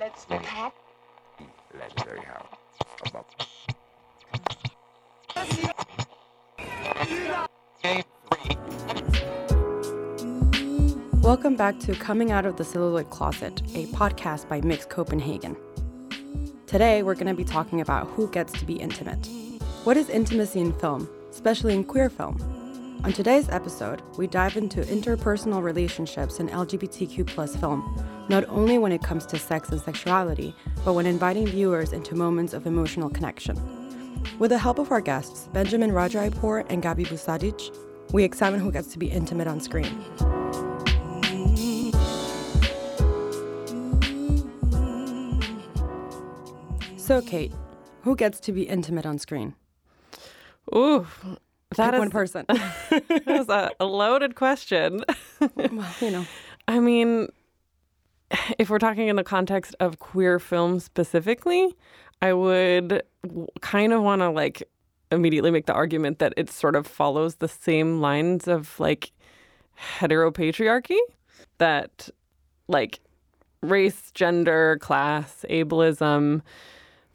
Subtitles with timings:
[0.00, 0.72] Let's look at
[1.78, 2.46] legendary house.
[3.04, 3.26] About
[11.22, 15.54] Welcome back to Coming Out of the Celluloid Closet, a podcast by Mix Copenhagen.
[16.66, 19.28] Today, we're going to be talking about who gets to be intimate.
[19.84, 22.55] What is intimacy in film, especially in queer film?
[23.06, 28.90] On today's episode, we dive into interpersonal relationships in LGBTQ plus film, not only when
[28.90, 30.52] it comes to sex and sexuality,
[30.84, 33.54] but when inviting viewers into moments of emotional connection.
[34.40, 37.72] With the help of our guests, Benjamin Radjaipour and Gabi Busadic,
[38.10, 40.02] we examine who gets to be intimate on screen.
[46.96, 47.52] So, Kate,
[48.02, 49.54] who gets to be intimate on screen?
[50.74, 51.06] Ooh,
[51.74, 52.44] that Pick is one person.
[52.48, 55.04] that is a, a loaded question.
[55.40, 56.26] well, you know.
[56.68, 57.28] I mean,
[58.58, 61.74] if we're talking in the context of queer film specifically,
[62.22, 63.02] I would
[63.60, 64.62] kind of want to like
[65.12, 69.12] immediately make the argument that it sort of follows the same lines of like
[69.98, 70.98] heteropatriarchy
[71.58, 72.08] that
[72.68, 73.00] like
[73.62, 76.42] race, gender, class, ableism,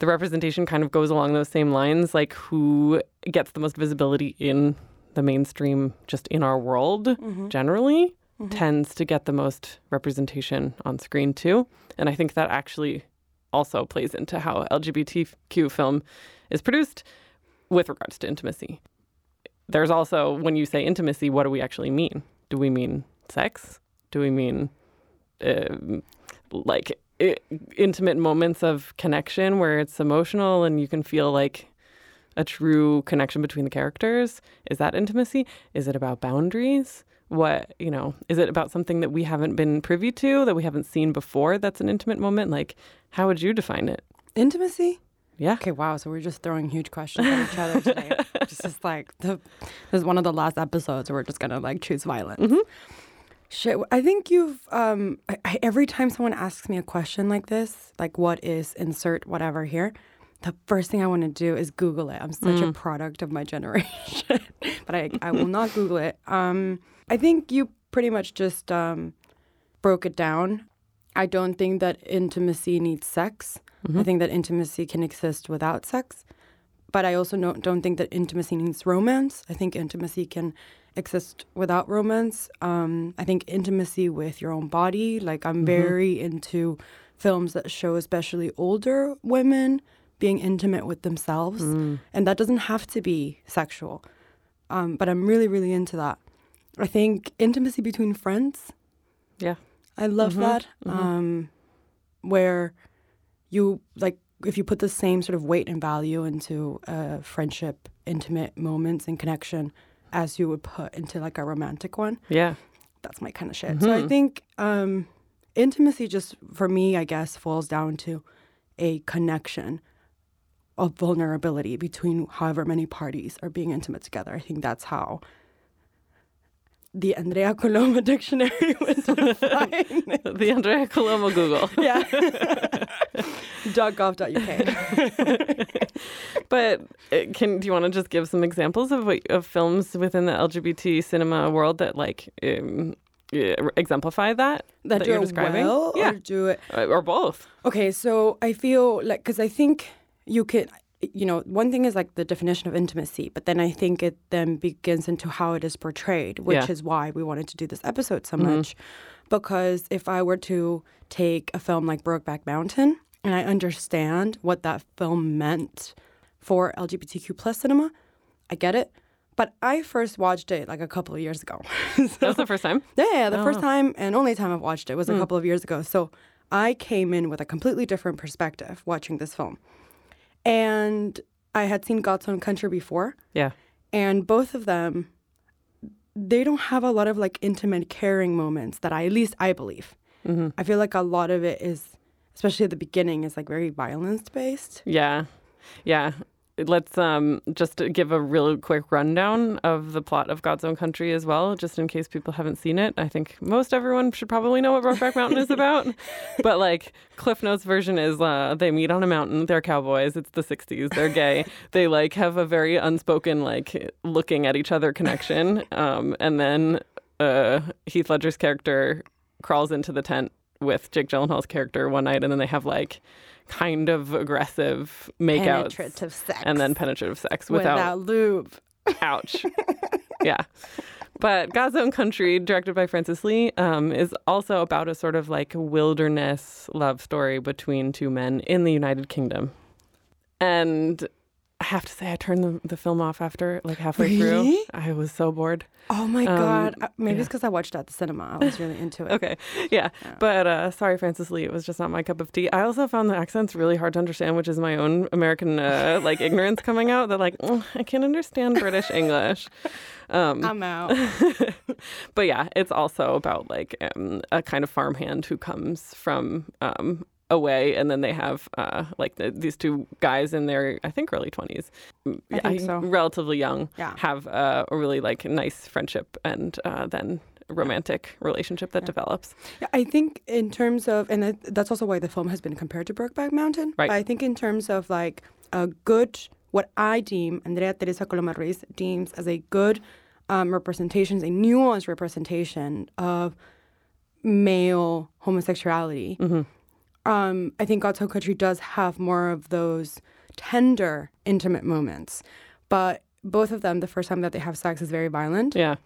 [0.02, 3.00] the representation kind of goes along those same lines like who
[3.30, 4.74] gets the most visibility in
[5.14, 7.16] the mainstream just in our world
[7.48, 8.12] generally
[8.50, 11.68] tends to get the most representation on screen too.
[11.98, 13.04] And i think that actually
[13.52, 16.02] also plays into how lgbtq film
[16.50, 17.04] is produced
[17.70, 18.80] with regards to intimacy.
[19.68, 22.24] There's also when you say intimacy what do we actually mean?
[22.50, 23.78] Do we mean sex?
[24.10, 24.68] Do we mean
[25.40, 25.76] uh,
[26.50, 26.98] like
[27.76, 31.68] intimate moments of connection where it's emotional and you can feel like
[32.36, 37.90] a true connection between the characters is that intimacy is it about boundaries what you
[37.90, 41.12] know is it about something that we haven't been privy to that we haven't seen
[41.12, 42.74] before that's an intimate moment like
[43.10, 44.02] how would you define it
[44.34, 44.98] Intimacy?
[45.38, 45.96] yeah Okay, wow.
[45.98, 48.10] So we're just throwing huge questions at each other today.
[48.40, 49.38] This is like the
[49.90, 52.40] this is one of the last episodes where we're just gonna like choose violence.
[52.40, 52.64] Mm-hmm.
[53.52, 57.92] Shit, I think you've um I, every time someone asks me a question like this,
[57.98, 59.92] like what is insert whatever here,
[60.40, 62.18] the first thing I want to do is Google it.
[62.22, 64.40] I'm such a product of my generation,
[64.86, 66.16] but I I will not Google it.
[66.26, 66.80] Um,
[67.10, 69.12] I think you pretty much just um
[69.82, 70.64] broke it down.
[71.14, 73.60] I don't think that intimacy needs sex.
[74.00, 76.24] I think that intimacy can exist without sex.
[76.90, 79.42] But I also don't, don't think that intimacy needs romance.
[79.48, 80.54] I think intimacy can
[80.96, 82.48] exist without romance.
[82.60, 85.20] Um, I think intimacy with your own body.
[85.20, 86.78] Like, I'm very into
[87.16, 89.80] films that show especially older women
[90.18, 91.62] being intimate with themselves.
[92.12, 94.04] And that doesn't have to be sexual.
[94.70, 96.18] Um, but I'm really, really into that.
[96.78, 98.72] I think intimacy between friends.
[99.38, 99.56] yeah
[99.98, 100.66] I love that.
[100.86, 101.50] Um,
[102.22, 102.72] where
[103.50, 104.16] you like
[104.46, 109.06] if you put the same sort of weight and value into a friendship, intimate moments
[109.06, 109.72] and connection
[110.12, 112.18] as you would put into like a romantic one.
[112.28, 112.54] yeah
[113.02, 113.80] That's my kind of shit.
[113.80, 115.08] So I think um,
[115.54, 118.22] intimacy just for me, I guess, falls down to
[118.78, 119.80] a connection
[120.78, 124.34] of vulnerability between however many parties are being intimate together.
[124.34, 125.20] I think that's how
[126.94, 129.70] the Andrea Coloma dictionary define
[130.40, 132.02] the andrea coloma google yeah.
[133.64, 135.68] .gov.uk.
[136.48, 136.80] But
[137.12, 140.26] uh, can do you want to just give some examples of what, of films within
[140.26, 142.94] the LGBT cinema world that like um,
[143.32, 145.64] yeah, exemplify that That, do you're describing?
[145.64, 147.46] well yeah, or do it Uh, or both.
[147.64, 149.88] Okay, so I feel like because I think
[150.26, 150.68] you could,
[151.02, 154.16] you know, one thing is like the definition of intimacy, but then I think it
[154.30, 156.70] then begins into how it is portrayed, which Yeah.
[156.70, 158.56] is why we wanted to do this episode so mm-hmm.
[158.56, 158.76] much.
[159.28, 164.62] Because if I were to take a film like Brokeback Mountain and I understand what
[164.62, 165.94] that film meant
[166.38, 167.90] for LGBTQ plus cinema,
[168.48, 168.92] I get it.
[169.34, 171.62] But I first watched it like a couple of years ago.
[171.96, 172.82] That was the first time.
[172.96, 173.62] Yeah, yeah, the first oh.
[173.62, 175.18] time and only time I've watched it was a hmm.
[175.18, 175.82] couple of years ago.
[175.82, 176.10] So
[176.52, 179.58] I came in with a completely different perspective watching this film.
[180.44, 181.20] And
[181.54, 183.50] I had seen God's Own Country before, Yeah.
[183.92, 185.08] and both of them
[186.14, 189.54] they don't have a lot of like intimate caring moments that I at least I
[189.54, 189.94] believe.
[190.28, 190.48] Mm-hmm.
[190.58, 191.96] I feel like a lot of it is
[192.34, 194.82] especially at the beginning is like very violence based.
[194.84, 195.24] Yeah.
[195.84, 196.12] Yeah.
[196.64, 201.12] Let's um, just give a real quick rundown of the plot of God's Own Country
[201.12, 202.94] as well, just in case people haven't seen it.
[202.96, 205.86] I think most everyone should probably know what Brokeback Mountain is about.
[206.42, 209.46] but like Cliff Notes version is uh, they meet on a mountain.
[209.46, 210.16] They're cowboys.
[210.16, 210.94] It's the '60s.
[210.94, 211.44] They're gay.
[211.72, 215.64] they like have a very unspoken like looking at each other connection.
[215.72, 216.80] Um, and then
[217.20, 219.02] uh, Heath Ledger's character
[219.42, 220.32] crawls into the tent
[220.62, 223.00] with Jake Gyllenhaal's character one night, and then they have like
[223.48, 226.40] kind of aggressive makeouts Penetrative sex.
[226.44, 228.52] and then penetrative sex without, without lube.
[229.02, 229.44] ouch.
[230.22, 230.38] yeah.
[231.20, 235.28] But God's Own Country, directed by Francis Lee, um, is also about a sort of
[235.28, 239.52] like wilderness love story between two men in the United Kingdom.
[240.40, 241.06] And
[241.62, 244.56] I have to say, I turned the, the film off after like halfway Really?
[244.56, 244.64] through.
[244.74, 245.64] I was so bored.
[245.90, 246.74] Oh my Um, god!
[246.80, 248.24] Uh, Maybe it's because I watched it at the cinema.
[248.40, 249.12] I was really into it.
[249.16, 249.36] Okay.
[249.70, 249.90] Yeah.
[250.04, 250.14] Yeah.
[250.18, 251.44] But uh, sorry, Francis Lee.
[251.44, 252.50] It was just not my cup of tea.
[252.50, 256.00] I also found the accents really hard to understand, which is my own American uh,
[256.02, 257.08] like ignorance coming out.
[257.10, 259.48] That like, "Mm, I can't understand British English.
[260.10, 260.92] Um, I'm out.
[262.14, 267.06] but yeah, it's also about like um, a kind of farmhand who comes from um,
[267.32, 271.12] away, and then they have uh, like the, these two guys in their I think
[271.12, 271.66] early twenties,
[272.66, 272.78] so.
[273.00, 273.94] relatively young, Yeah.
[273.96, 278.92] have uh, a really like nice friendship and uh, then romantic relationship that Yeah.
[278.92, 279.34] develops.
[279.62, 281.20] Yeah, I think in terms of, and
[281.56, 283.68] that's also why the film has been compared to Brokeback Mountain.
[283.78, 283.88] Right.
[283.90, 286.12] But I think in terms of like a good,
[286.56, 289.80] what I deem, Andrea Teresa Coloma Ruiz deems as a good
[290.28, 293.34] um, representation, a nuanced representation of
[294.22, 296.16] male homosexuality.
[297.04, 300.00] Um, I think God's Own Country does have more of those
[300.36, 302.22] tender, intimate moments.
[302.68, 305.54] But both of them, the first time that they have sex is very violent.
[305.54, 305.76] Yeah.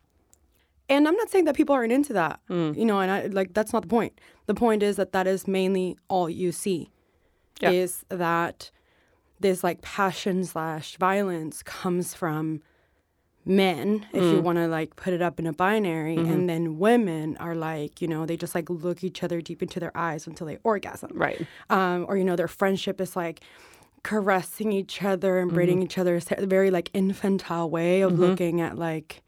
[0.88, 2.76] And I'm not saying that people aren't into that, Mm.
[2.76, 4.20] you know, and I like that's not the point.
[4.46, 6.90] The point is that that is mainly all you see.
[7.60, 7.70] Yeah.
[7.70, 8.70] Is that
[9.40, 12.62] this like passion slash violence comes from
[13.46, 14.32] men, if Mm.
[14.32, 16.32] you want to like put it up in a binary, Mm-hmm.
[16.32, 19.78] and then women are like, you know, they just like look each other deep into
[19.80, 21.46] their eyes until they orgasm, Right.
[21.70, 23.40] um, or you know, their friendship is like
[24.02, 28.60] caressing each other and braiding each other, It's a very like infantile way of looking
[28.60, 29.22] at like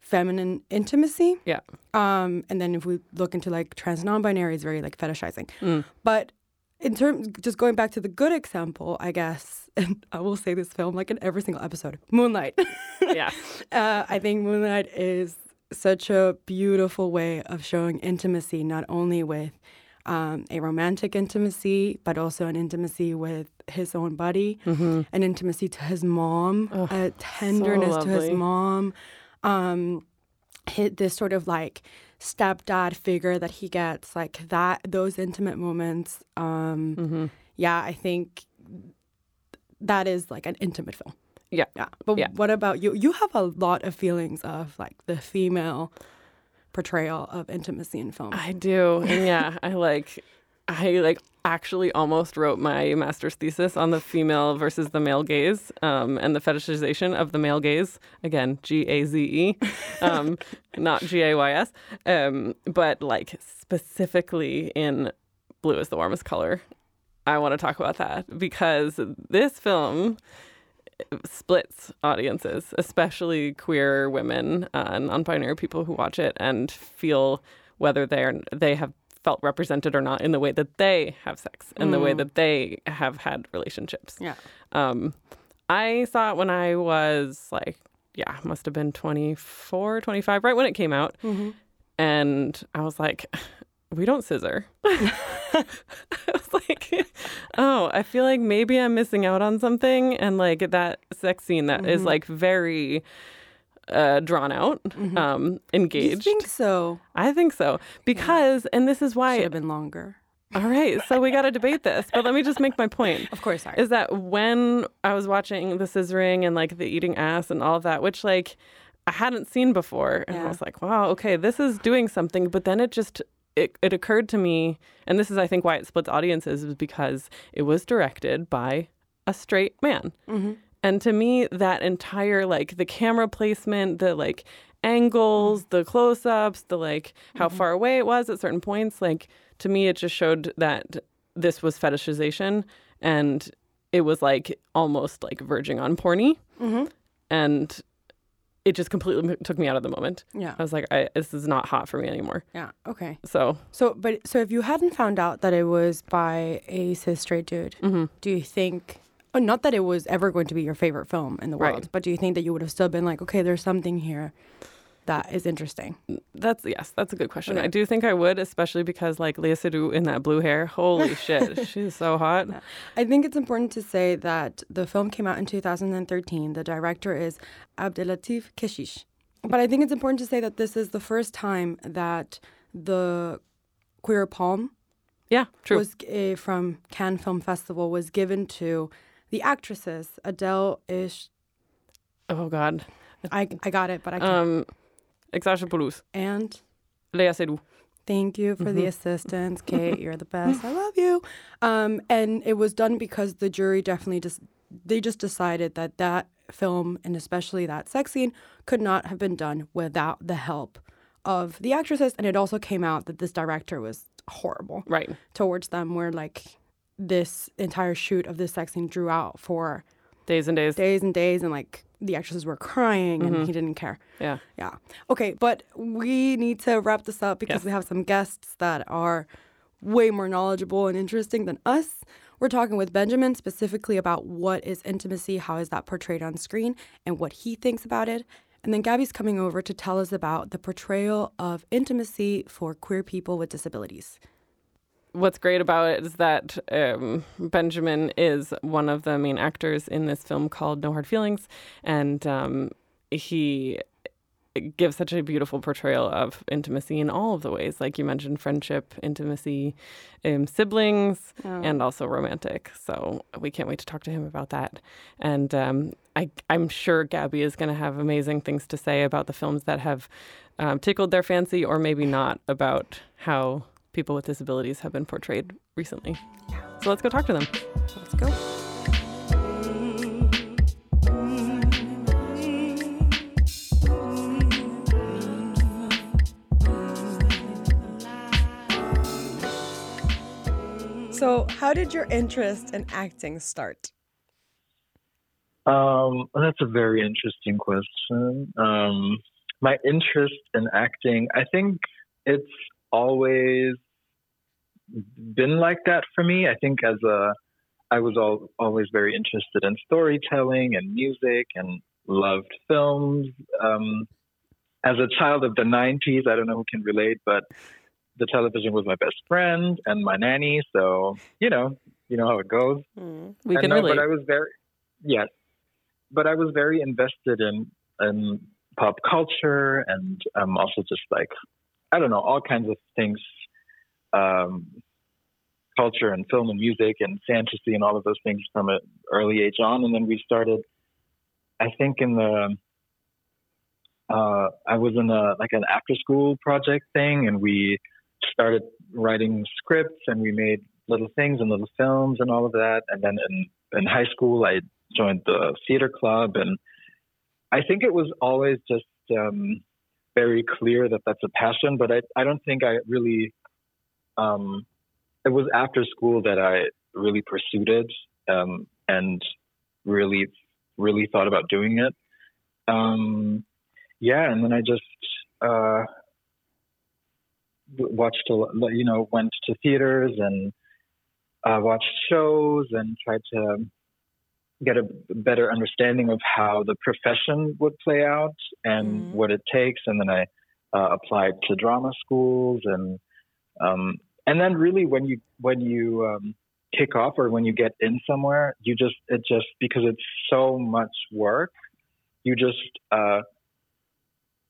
[0.00, 1.36] feminine intimacy.
[1.44, 1.60] Yeah.
[1.92, 5.48] Um, and then if we look into like trans non-binary, it's very like fetishizing.
[5.60, 5.84] Mm.
[6.04, 6.32] But
[6.80, 10.54] in terms, just going back to the good example, I guess, and I will say
[10.54, 12.58] this film like in every single episode, Moonlight.
[13.02, 13.30] Yeah.
[13.70, 15.36] uh, I think Moonlight is
[15.72, 19.52] such a beautiful way of showing intimacy, not only with
[20.06, 24.58] um, a romantic intimacy, but also an intimacy with his own body,
[25.12, 28.94] an intimacy to his mom, a tenderness to his mom,
[29.42, 30.06] um,
[30.68, 31.82] hi- this sort of like
[32.20, 36.20] stepdad figure that he gets, like that, those intimate moments.
[36.36, 38.44] Um, Yeah, I think
[39.80, 41.14] that is like an intimate film.
[41.50, 41.66] Yeah.
[41.76, 41.86] Yeah.
[42.04, 42.28] But Yeah.
[42.34, 42.94] what about you?
[42.94, 45.92] You have a lot of feelings of like the female
[46.72, 48.30] portrayal of intimacy in film.
[48.32, 48.98] I do.
[49.06, 50.24] And yeah, I like
[50.66, 55.70] I like actually almost wrote my master's thesis on the female versus the male gaze
[55.82, 58.00] um, and the fetishization of the male gaze.
[58.24, 59.58] Again, G A Z E,
[60.00, 60.38] um,
[60.78, 61.70] not G A Y S.
[62.06, 65.12] Um, but like specifically in
[65.62, 66.62] Blue is the Warmest Color.
[67.26, 68.98] I want to talk about that because
[69.30, 70.18] this film
[71.24, 77.42] splits audiences, especially queer women uh, and non-binary people who watch it and feel
[77.78, 78.92] whether they're they have
[79.24, 82.34] felt represented or not in the way that they have sex and the way that
[82.34, 84.16] they have had relationships.
[84.20, 84.34] yeah.
[84.72, 85.14] Um,
[85.70, 87.78] I saw it when I was like,
[88.14, 91.16] yeah, must have been 24, 25, right when it came out.
[91.96, 93.34] And I was like,
[93.90, 94.66] we don't scissor.
[96.68, 97.06] Like,
[97.58, 100.16] oh, I feel like maybe I'm missing out on something.
[100.16, 103.02] And like that sex scene that is like very
[103.88, 104.80] uh, drawn out,
[105.16, 106.22] um, You engaged.
[106.24, 107.00] think so?
[107.14, 107.78] I think so.
[108.04, 110.16] Because, and this is why Should have been longer.
[110.54, 113.28] all right, so we got to debate this, but let me just make my point.
[113.32, 113.74] Of course, sorry.
[113.76, 117.74] Is that when I was watching the scissoring and like the eating ass and all
[117.74, 118.56] of that, which like
[119.08, 122.48] I hadn't seen before, and I was like, wow, okay, this is doing something.
[122.48, 123.20] But then it just
[123.56, 126.74] it, it occurred to me, and this is I think why it splits audiences, is
[126.74, 128.88] because it was directed by
[129.26, 130.12] a straight man.
[130.28, 130.52] Mm-hmm.
[130.82, 134.44] And to me, that entire like the camera placement, the like
[134.82, 135.76] angles, mm-hmm.
[135.76, 137.56] the close ups, the like how mm-hmm.
[137.56, 140.96] far away it was at certain points, like to me, it just showed that
[141.34, 142.64] this was fetishization
[143.00, 143.50] and
[143.92, 146.36] it was like almost like verging on porny.
[147.30, 147.80] And
[148.64, 150.24] it just completely took me out of the moment.
[150.32, 150.54] yeah.
[150.58, 152.44] I was like, I, this is not hot for me anymore.
[152.54, 152.70] Yeah.
[152.86, 153.18] Okay.
[153.24, 157.20] So So, but so if you hadn't found out that it was by a cis
[157.20, 158.04] straight dude, Mm-hmm.
[158.20, 159.00] do you think?
[159.34, 161.72] Oh, not that it was ever going to be your favorite film in the Right.
[161.74, 163.98] world, but do you think that you would have still been like, okay, there's something
[163.98, 164.32] here
[165.06, 165.96] that is interesting?
[166.34, 167.56] that's, yes, that's a good question.
[167.58, 167.64] Okay.
[167.64, 171.14] I do think I would, especially because like Lea Seydoux in that blue hair, holy
[171.26, 172.48] shit, she's so hot.
[172.96, 176.52] I think it's important to say that the film came out in 2013.
[176.54, 177.38] The director is
[177.78, 179.04] Abdellatif Kechiche.
[179.42, 182.40] But I think it's important to say that this is the first time that
[182.72, 183.40] the
[184.02, 184.70] Queer Palm
[185.30, 185.76] Yeah, true.
[185.78, 188.90] was uh, from Cannes Film Festival was given to
[189.30, 191.28] the actresses Adele Ish.
[192.30, 192.84] oh God.
[193.32, 194.32] I I got it, but I can't.
[194.32, 194.64] Um,
[195.34, 196.60] Exarchopoulos, and
[197.12, 197.58] Lea Seydoux.
[198.06, 198.76] Thank you for Mm-hmm.
[198.76, 199.98] the assistance, Kate.
[199.98, 200.64] You're the best.
[200.64, 201.22] I love you.
[201.62, 204.40] Um, and it was done because the jury definitely just
[204.84, 208.32] they just decided that that film and especially that sex scene
[208.66, 210.78] could not have been done without the help
[211.24, 212.12] of the actresses.
[212.18, 215.10] And it also came out that this director was horrible Right.
[215.32, 216.42] towards them, where like
[216.98, 219.84] this entire shoot of this sex scene drew out for
[220.26, 220.74] Days and days.
[220.74, 223.44] days and days, and like the actresses were crying, and mm-hmm.
[223.44, 223.98] he didn't care.
[224.20, 224.38] Yeah.
[224.58, 224.76] Yeah.
[225.10, 227.64] Okay, but we need to wrap this up because Yes.
[227.64, 229.26] we have some guests that are
[229.80, 232.04] way more knowledgeable and interesting than us.
[232.40, 236.76] We're talking with Benjamin specifically about what is intimacy, how is that portrayed on screen,
[237.06, 238.26] and what he thinks about it.
[238.62, 243.02] And then Gabby's coming over to tell us about the portrayal of intimacy for queer
[243.02, 244.18] people with disabilities.
[245.14, 250.06] What's great about it is that um, Benjamin is one of the main actors in
[250.06, 251.46] this film called No Hard Feelings,
[251.84, 252.72] and um,
[253.12, 253.78] he
[254.76, 258.40] gives such a beautiful portrayal of intimacy in all of the ways, like you mentioned,
[258.40, 259.76] friendship, intimacy,
[260.24, 261.32] um, siblings,
[261.64, 262.72] and also romantic.
[262.76, 264.80] So we can't wait to talk to him about that.
[265.20, 269.28] And um, I, I'm sure Gabby is going to have amazing things to say about
[269.28, 270.08] the films that have
[270.58, 275.54] um, tickled their fancy, or maybe not, about how people with disabilities have been portrayed
[275.76, 276.16] recently.
[276.82, 277.46] So let's go talk to them.
[277.96, 278.64] Let's go.
[291.12, 293.92] So, how did your interest in acting start?
[295.64, 298.52] Um, that's a very interesting question.
[298.58, 299.16] Um,
[299.62, 301.78] my interest in acting, I think
[302.26, 302.44] it's
[302.92, 303.74] always
[304.88, 306.48] been like that for me.
[306.48, 307.32] I think as a,
[307.90, 313.28] I was al- always very interested in storytelling and music and loved films.
[313.62, 314.06] Um,
[314.84, 317.44] as a child of the 90s, I don't know who can relate, but
[318.18, 320.60] the television was my best friend and my nanny.
[320.74, 322.82] So, you know, you know how it goes.
[323.44, 323.96] We I can know, relate.
[323.96, 324.50] But I was very
[325.02, 325.28] yes,
[326.10, 328.40] but I was very invested in in
[328.78, 331.28] pop culture and um, also just like
[331.92, 333.18] I don't know all kinds of things,
[334.14, 334.66] um,
[335.76, 338.78] culture and film and music and fantasy and all of those things from an
[339.12, 339.84] early age on.
[339.84, 340.60] And then we started,
[341.60, 342.56] I think in the
[344.12, 347.78] uh, I was in a like an after school project thing, and we
[348.32, 352.82] started writing scripts and we made little things and little films and all of that.
[352.88, 353.46] And then in
[353.78, 354.60] in high school, I
[354.96, 356.58] joined the theater club, and
[357.50, 358.84] I think it was always just
[359.18, 359.60] um,
[360.14, 361.76] very clear that that's a passion.
[361.78, 363.32] But I I don't think I really.
[364.16, 364.66] Um,
[365.24, 366.64] it was after school that I
[366.98, 367.86] really pursued it
[368.30, 369.20] um, and
[369.84, 370.26] really
[370.76, 371.94] really thought about doing it.
[372.68, 373.44] Um,
[374.00, 374.82] yeah, and then I just
[375.42, 375.84] uh,
[377.78, 378.34] watched a
[378.72, 380.52] you know went to theaters and
[381.46, 383.66] uh, watched shows and tried to
[384.64, 389.08] get a better understanding of how the profession would play out and Mhm.
[389.10, 390.26] what it takes and then I
[390.76, 392.98] uh, applied to drama schools and
[393.60, 396.34] um, and then really when you when you um,
[396.76, 400.58] kick off or when you get in somewhere you just it just because it's so
[400.58, 401.50] much work
[402.24, 402.58] you just
[402.90, 403.20] uh,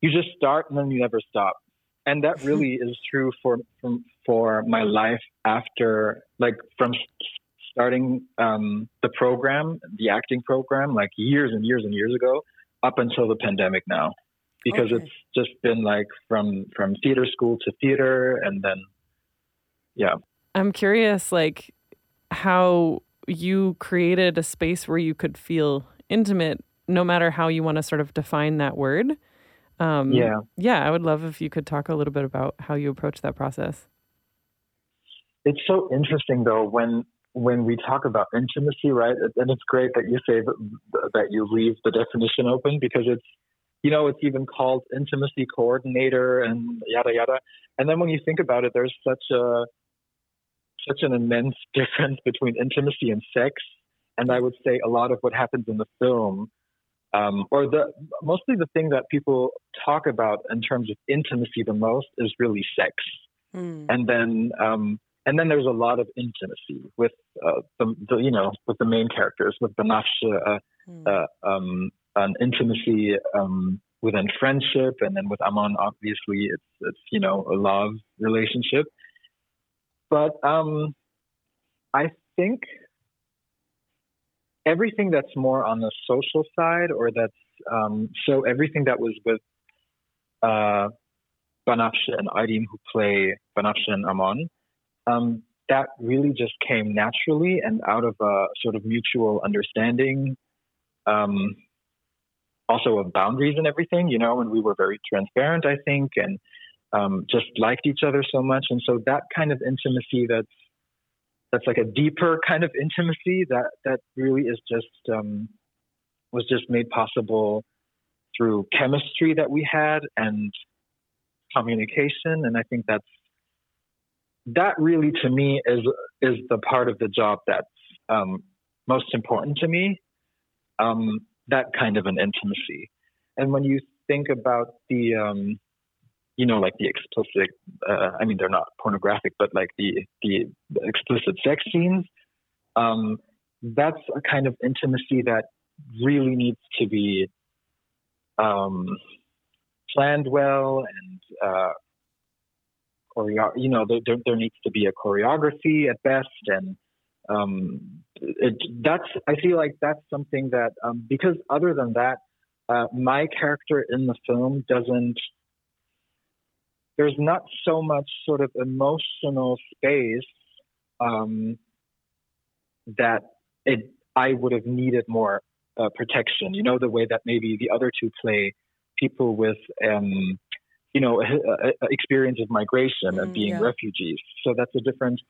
[0.01, 1.55] you just start and then you never stop.
[2.07, 6.93] And that really is true for from, for my life after like from
[7.71, 12.43] starting um, the program the acting program like years and years and years ago
[12.83, 14.13] up until the pandemic now.
[14.65, 15.03] Because Okay.
[15.03, 18.77] it's just been like from from theater school to theater and then
[19.95, 20.15] yeah
[20.55, 21.75] I'm curious, like,
[22.31, 27.77] how you created a space where you could feel intimate, no matter how you want
[27.77, 29.17] to sort of define that word.
[29.81, 32.75] Um, yeah Yeah, I would love if you could talk a little bit about how
[32.75, 33.89] you approach that process.
[35.45, 40.05] it's so interesting though when when we talk about intimacy right and it's great that
[40.09, 43.27] you say that, that you leave the definition open because it's
[43.83, 47.39] you know it's even called intimacy coordinator and yada yada
[47.77, 49.65] and then when you think about it there's such a
[50.89, 53.55] such an immense difference between intimacy and sex
[54.19, 56.51] and i would say a lot of what happens in the film
[57.13, 59.51] um, or the mostly the thing that people
[59.85, 62.95] talk about in terms of intimacy the most is really sex
[63.55, 63.87] Hmm.
[63.89, 67.13] and then um, and then there's a lot of intimacy with
[67.47, 70.03] uh, the, the you know with the main characters with Banafshe,
[70.47, 71.05] uh, Hmm.
[71.07, 77.21] uh, um, an intimacy um, within friendship, and then with Amon, obviously it's it's you
[77.21, 78.87] know a love relationship,
[80.11, 80.95] but um,
[81.93, 82.61] I think
[84.67, 87.33] everything that's more on the social side, or that's
[87.71, 89.41] um, so everything that was with
[90.43, 90.89] uh,
[91.67, 94.49] and Eidin, who play Banafshe and Amon,
[95.07, 100.37] um, that really just came naturally and out of a sort of mutual understanding.
[101.07, 101.57] Um,
[102.69, 106.39] also of boundaries and everything, you know, and we were very transparent, I think, and
[106.95, 108.67] um, just liked each other so much.
[108.71, 110.47] And so that kind of intimacy that's
[111.53, 115.49] that's like a deeper kind of intimacy that that really is just um,
[116.33, 117.65] was just made possible
[118.37, 120.53] through chemistry that we had and
[121.57, 122.43] communication.
[122.45, 123.05] And I think that's
[124.47, 125.81] that really to me is
[126.21, 127.67] is the part of the job that's
[128.09, 128.43] um,
[128.87, 130.01] most important to me.
[130.79, 132.91] Um, that kind of an intimacy.
[133.37, 135.59] And when you think about the um,
[136.37, 137.51] you know, like the explicit,
[137.89, 140.47] uh, I mean, they're not pornographic, but like the, the,
[140.83, 142.05] explicit sex scenes,
[142.77, 143.19] um,
[143.63, 145.45] that's a kind of intimacy that
[146.05, 147.29] really needs to be
[148.39, 148.87] um,
[149.95, 151.73] planned well and uh,
[153.17, 156.29] choreo- you know, there, there needs to be a choreography at best.
[156.47, 156.77] And
[157.29, 157.81] um,
[158.17, 162.19] it, that's, I feel like that's something that, um, because other than that,
[162.69, 165.17] uh, my character in the film doesn't
[166.97, 170.23] there's not so much sort of emotional space
[171.01, 171.59] um,
[172.99, 173.23] that
[173.65, 173.81] it
[174.17, 175.43] I would have needed more
[175.79, 176.55] uh, protection.
[176.55, 178.55] You know, the way that maybe the other two play
[178.99, 180.39] people with um,
[180.93, 183.59] you know a, a, a experience of migration and Mm, being yeah.
[183.61, 184.19] refugees.
[184.45, 185.21] So that's a different.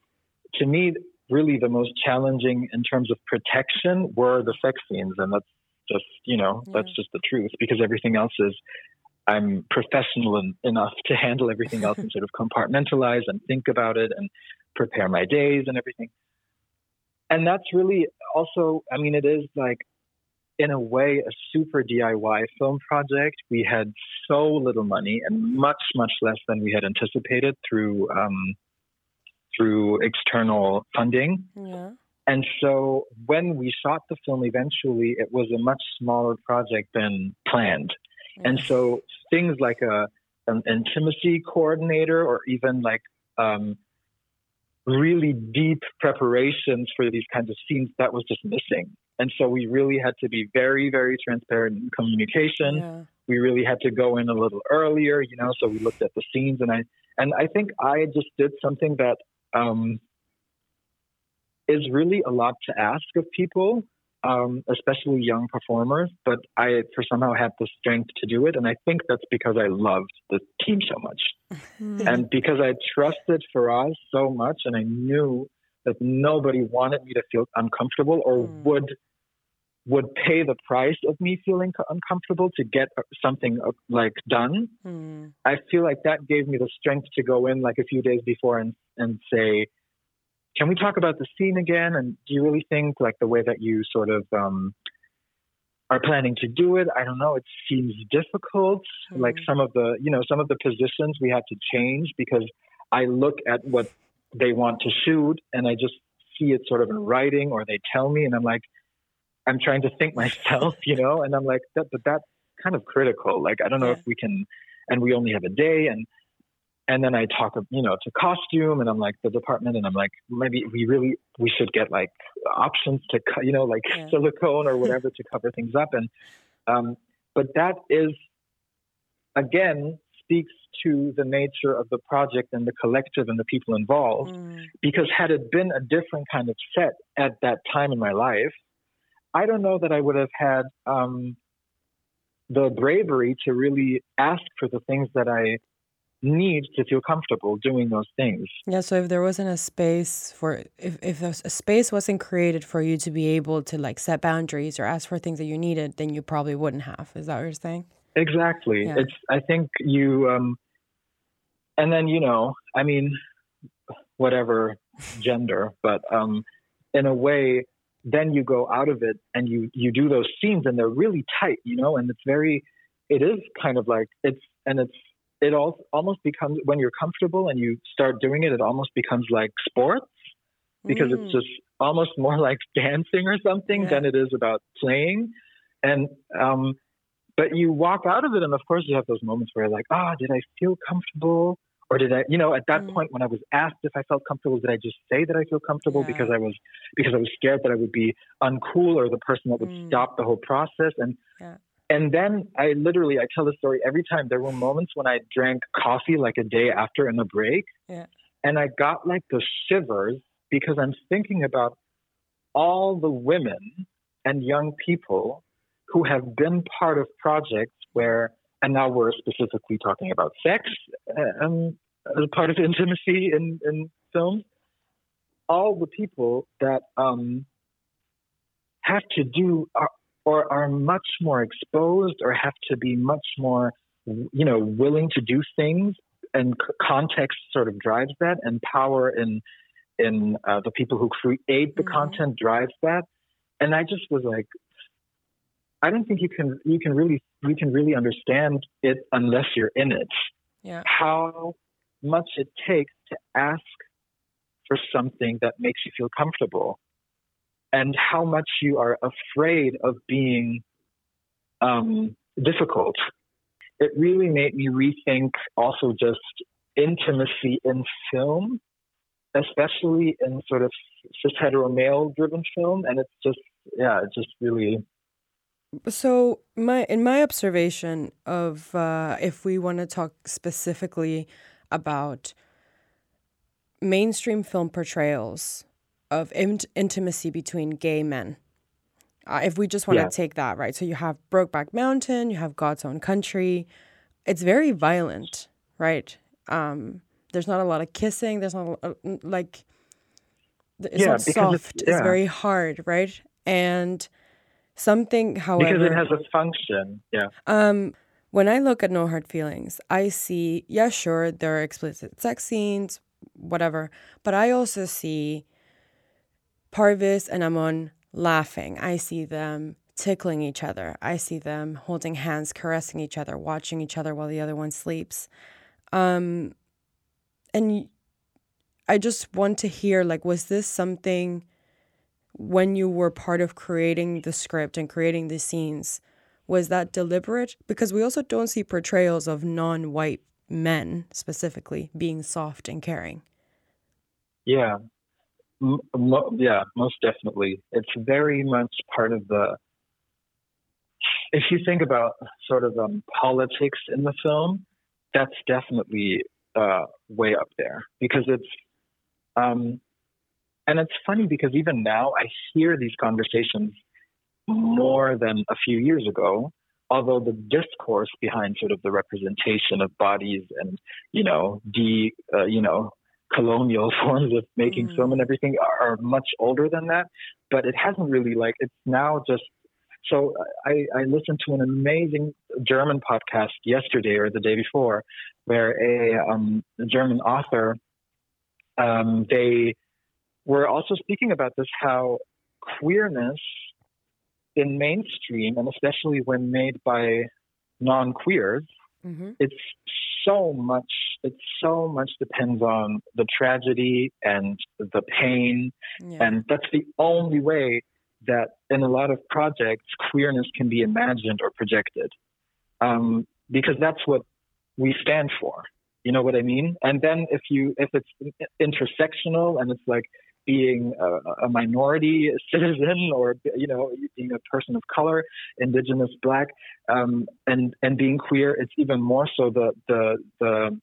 [0.56, 0.92] To me,
[1.30, 5.46] really, the most challenging in terms of protection were the sex scenes, and that's
[5.90, 8.54] just you know that's just the truth because everything else is
[9.26, 13.96] I'm professional en- enough to handle everything else and sort of compartmentalize and think about
[13.96, 14.28] it and
[14.76, 16.10] prepare my days and everything.
[17.30, 19.78] And that's really also, I mean, it is like,
[20.58, 23.36] in a way, a super DIY film project.
[23.50, 23.92] We had
[24.28, 28.54] so little money and much, much less than we had anticipated through um,
[29.56, 31.44] through external funding.
[31.56, 31.90] Yeah.
[32.26, 37.34] And so when we shot the film eventually, it was a much smaller project than
[37.46, 37.92] planned.
[38.42, 39.00] And so
[39.34, 40.06] things like a
[40.46, 43.00] an intimacy coordinator or even like
[43.38, 43.76] um,
[44.86, 48.94] really deep preparations for these kinds of scenes that was just missing.
[49.18, 52.76] And so we really had to be very, very transparent in communication.
[52.76, 53.02] Yeah.
[53.26, 55.50] We really had to go in a little earlier, you know.
[55.60, 56.82] So we looked at the scenes, and I
[57.16, 59.16] and I think I just did something that
[59.58, 59.98] um,
[61.68, 63.84] is really a lot to ask of people,
[64.26, 66.10] um, especially young performers.
[66.24, 69.56] But I, for somehow, had the strength to do it, and I think that's because
[69.58, 71.20] I loved the team so much,
[72.06, 75.46] and because I trusted Faraz so much, and I knew
[75.84, 78.62] that nobody wanted me to feel uncomfortable or Mm.
[78.64, 78.96] would
[79.86, 84.68] would pay the price of me feeling uncomfortable to get uh, something uh, like done.
[84.86, 85.32] Mm.
[85.44, 88.20] I feel like that gave me the strength to go in like a few days
[88.24, 89.66] before and and say,
[90.56, 91.94] "Can we talk about the scene again?
[91.96, 94.74] And do you really think like the way that you sort of um,
[95.90, 96.88] are planning to do it?
[96.96, 97.34] I don't know.
[97.36, 98.82] It seems difficult.
[99.10, 102.46] Like some of the you know some of the positions we had to change because
[102.92, 103.86] I look at what
[104.34, 105.94] they want to shoot and I just
[106.38, 108.62] see it sort of in writing or they tell me and I'm like."
[109.46, 112.24] I'm trying to think myself, you know, and I'm like, that, but that's
[112.62, 113.42] kind of critical.
[113.42, 113.98] Like, I don't know Yeah.
[113.98, 114.46] if we can,
[114.88, 116.06] and we only have a day, and
[116.88, 119.94] and then I talk, you know, to costume, and I'm like the department, and I'm
[119.94, 122.10] like, maybe we really we should get like
[122.56, 124.08] options to, you know, like Yeah.
[124.10, 126.08] silicone or whatever to cover things up, and
[126.66, 126.96] um,
[127.34, 128.10] but that is
[129.36, 134.32] again speaks to the nature of the project and the collective and the people involved
[134.32, 134.70] Mm.
[134.82, 138.52] because had it been a different kind of set at that time in my life,
[139.34, 141.36] I don't know that I would have had um,
[142.48, 145.58] the bravery to really ask for the things that I
[146.24, 148.48] need to feel comfortable doing those things.
[148.66, 152.80] Yeah, so if there wasn't a space for if if a space wasn't created for
[152.80, 155.96] you to be able to like set boundaries or ask for things that you needed,
[155.96, 157.12] then you probably wouldn't have.
[157.14, 157.84] Is that what you're saying?
[158.16, 158.84] Exactly.
[158.86, 158.96] Yeah.
[158.98, 159.12] It's.
[159.28, 160.30] I think you.
[160.30, 160.56] Um,
[161.76, 163.12] and then you know, I mean,
[164.16, 164.76] whatever
[165.20, 166.44] gender, but um,
[166.94, 167.66] in a way,
[168.04, 171.24] then you go out of it and you you do those scenes, and they're really
[171.40, 172.64] tight, you know, and it's very.
[173.10, 174.92] It is kind of like it's, and it's.
[175.44, 178.52] It all almost becomes when you're comfortable and you start doing it.
[178.52, 180.06] It almost becomes like sports
[180.86, 181.14] because Mm.
[181.14, 181.46] it's just
[181.80, 183.90] almost more like dancing or something Yeah.
[183.90, 185.30] than it is about playing.
[185.82, 186.08] And
[186.40, 186.74] um,
[187.36, 189.72] but you walk out of it, and of course you have those moments where you're
[189.74, 191.58] like, ah, did I feel comfortable,
[191.90, 192.94] or did I, you know, at that Mm.
[192.94, 195.44] point when I was asked if I felt comfortable, did I just say that I
[195.50, 196.06] feel comfortable Yeah.
[196.06, 196.54] because I was
[196.96, 199.86] because I was scared that I would be uncool or the person that would Mm.
[199.86, 200.92] stop the whole process?
[200.98, 201.56] And Yeah.
[201.90, 204.26] And then I literally I tell the story every time.
[204.28, 208.06] There were moments when I drank coffee like a day after in a break, Yeah.
[208.42, 210.16] and I got like the shivers
[210.50, 211.76] because I'm thinking about
[212.54, 213.86] all the women
[214.24, 215.44] and young people
[215.88, 220.62] who have been part of projects where, and now we're specifically talking about sex
[221.10, 221.76] uh, um,
[222.16, 224.44] as part of intimacy in, in films,
[225.48, 227.44] all the people that um,
[228.82, 229.88] have to do are,
[230.24, 233.72] or are much more exposed or have to be much more,
[234.06, 235.94] you know, willing to do things
[236.34, 239.40] and context sort of drives that and power in
[239.98, 241.92] in uh, the people who create the Mhm.
[241.92, 243.04] content drives that
[243.60, 244.46] and i just was like
[245.82, 249.70] i don't think you can you can really you can really understand it unless you're
[249.76, 250.08] in it
[250.64, 250.82] Yeah.
[250.86, 251.54] how
[252.02, 253.62] much it takes to ask
[254.66, 256.80] for something that makes you feel comfortable
[257.74, 260.62] and how much you are afraid of being
[261.60, 262.96] um, difficult
[263.80, 266.20] it really made me rethink also just
[266.76, 268.60] intimacy in film,
[269.34, 270.70] especially in sort of
[271.22, 272.84] cis hetero male driven film.
[272.86, 273.38] And it's just,
[273.76, 274.84] yeah, it just really,
[275.88, 281.26] So my in my observation of uh, if we want to talk specifically
[281.70, 282.32] about
[283.80, 285.64] mainstream film portrayals
[286.10, 288.36] of int- intimacy between gay men,
[289.26, 290.08] uh, if we just want to Yeah.
[290.08, 293.66] take that right, so you have Brokeback Mountain, you have God's Own Country,
[294.26, 296.16] it's very violent, right?
[296.48, 297.00] Um,
[297.32, 298.40] there's not a lot of kissing.
[298.40, 299.64] There's not a, like
[300.80, 301.76] it's Yeah, not soft.
[301.82, 303.10] it's- It's very hard, right?
[303.46, 304.06] And
[304.76, 307.02] something, however, because it has a function.
[307.12, 307.28] Yeah.
[307.46, 307.94] um,
[308.30, 312.44] when I look at No Hard Feelings, I see, yeah, sure, there are explicit sex
[312.44, 313.00] scenes,
[313.34, 313.90] whatever,
[314.24, 315.44] but I also see
[316.74, 318.78] Parvis and Amon laughing.
[318.78, 320.96] I see them tickling each other.
[321.00, 324.70] I see them holding hands, caressing each other, watching each other while the other one
[324.70, 325.28] sleeps.
[325.92, 326.54] Um,
[327.52, 327.88] and
[328.88, 331.44] I just want to hear, like, was this something
[332.32, 336.00] when you were part of creating the script and creating the scenes?
[336.46, 337.56] was that deliberate?
[337.66, 343.22] Because we also don't see portrayals of non white men specifically being soft and caring.
[344.44, 344.76] Yeah.
[345.96, 347.60] Mo- yeah, most definitely.
[347.72, 349.56] It's very much part of the.
[351.32, 352.12] If you think about
[352.48, 354.64] sort of um, politics in the film,
[355.12, 356.22] that's definitely
[356.56, 358.48] uh, way up there because it's.
[359.36, 359.80] Um,
[360.66, 363.72] and it's funny because even now I hear these conversations
[364.48, 366.52] more than a few years ago,
[366.90, 370.78] although the discourse behind sort of the representation of bodies and,
[371.12, 372.90] you know, de, uh, you know,
[373.34, 374.96] colonial forms of making Mm.
[374.96, 377.06] film and everything are, are much older than that.
[377.50, 379.42] But it hasn't really like it's now just.
[380.10, 380.34] So
[380.66, 382.34] I, I listened to an amazing
[382.68, 385.02] German podcast yesterday or the day before,
[385.46, 387.76] where a, um, a German author,
[388.76, 389.74] um, they
[390.44, 392.18] were also speaking about this how
[392.60, 393.40] queerness
[394.56, 397.22] in mainstream and especially when made by
[397.80, 398.64] non-queers
[399.06, 399.32] Mm-hmm.
[399.38, 399.54] it's
[400.24, 405.72] so much it so much depends on the tragedy and the pain.
[406.00, 406.18] Yeah.
[406.20, 407.82] and that's the only way
[408.26, 412.10] that in a lot of projects queerness can be imagined or projected.
[412.80, 414.22] Um, because that's what
[414.76, 415.62] we stand for.
[416.02, 416.76] You know what i mean?
[416.82, 418.08] And then if you if it's
[418.60, 420.04] intersectional and it's like
[420.46, 425.24] being a, a minority citizen or you know being a person of color
[425.58, 426.48] indigenous black
[426.88, 430.80] um, and and being queer it's even more so the the the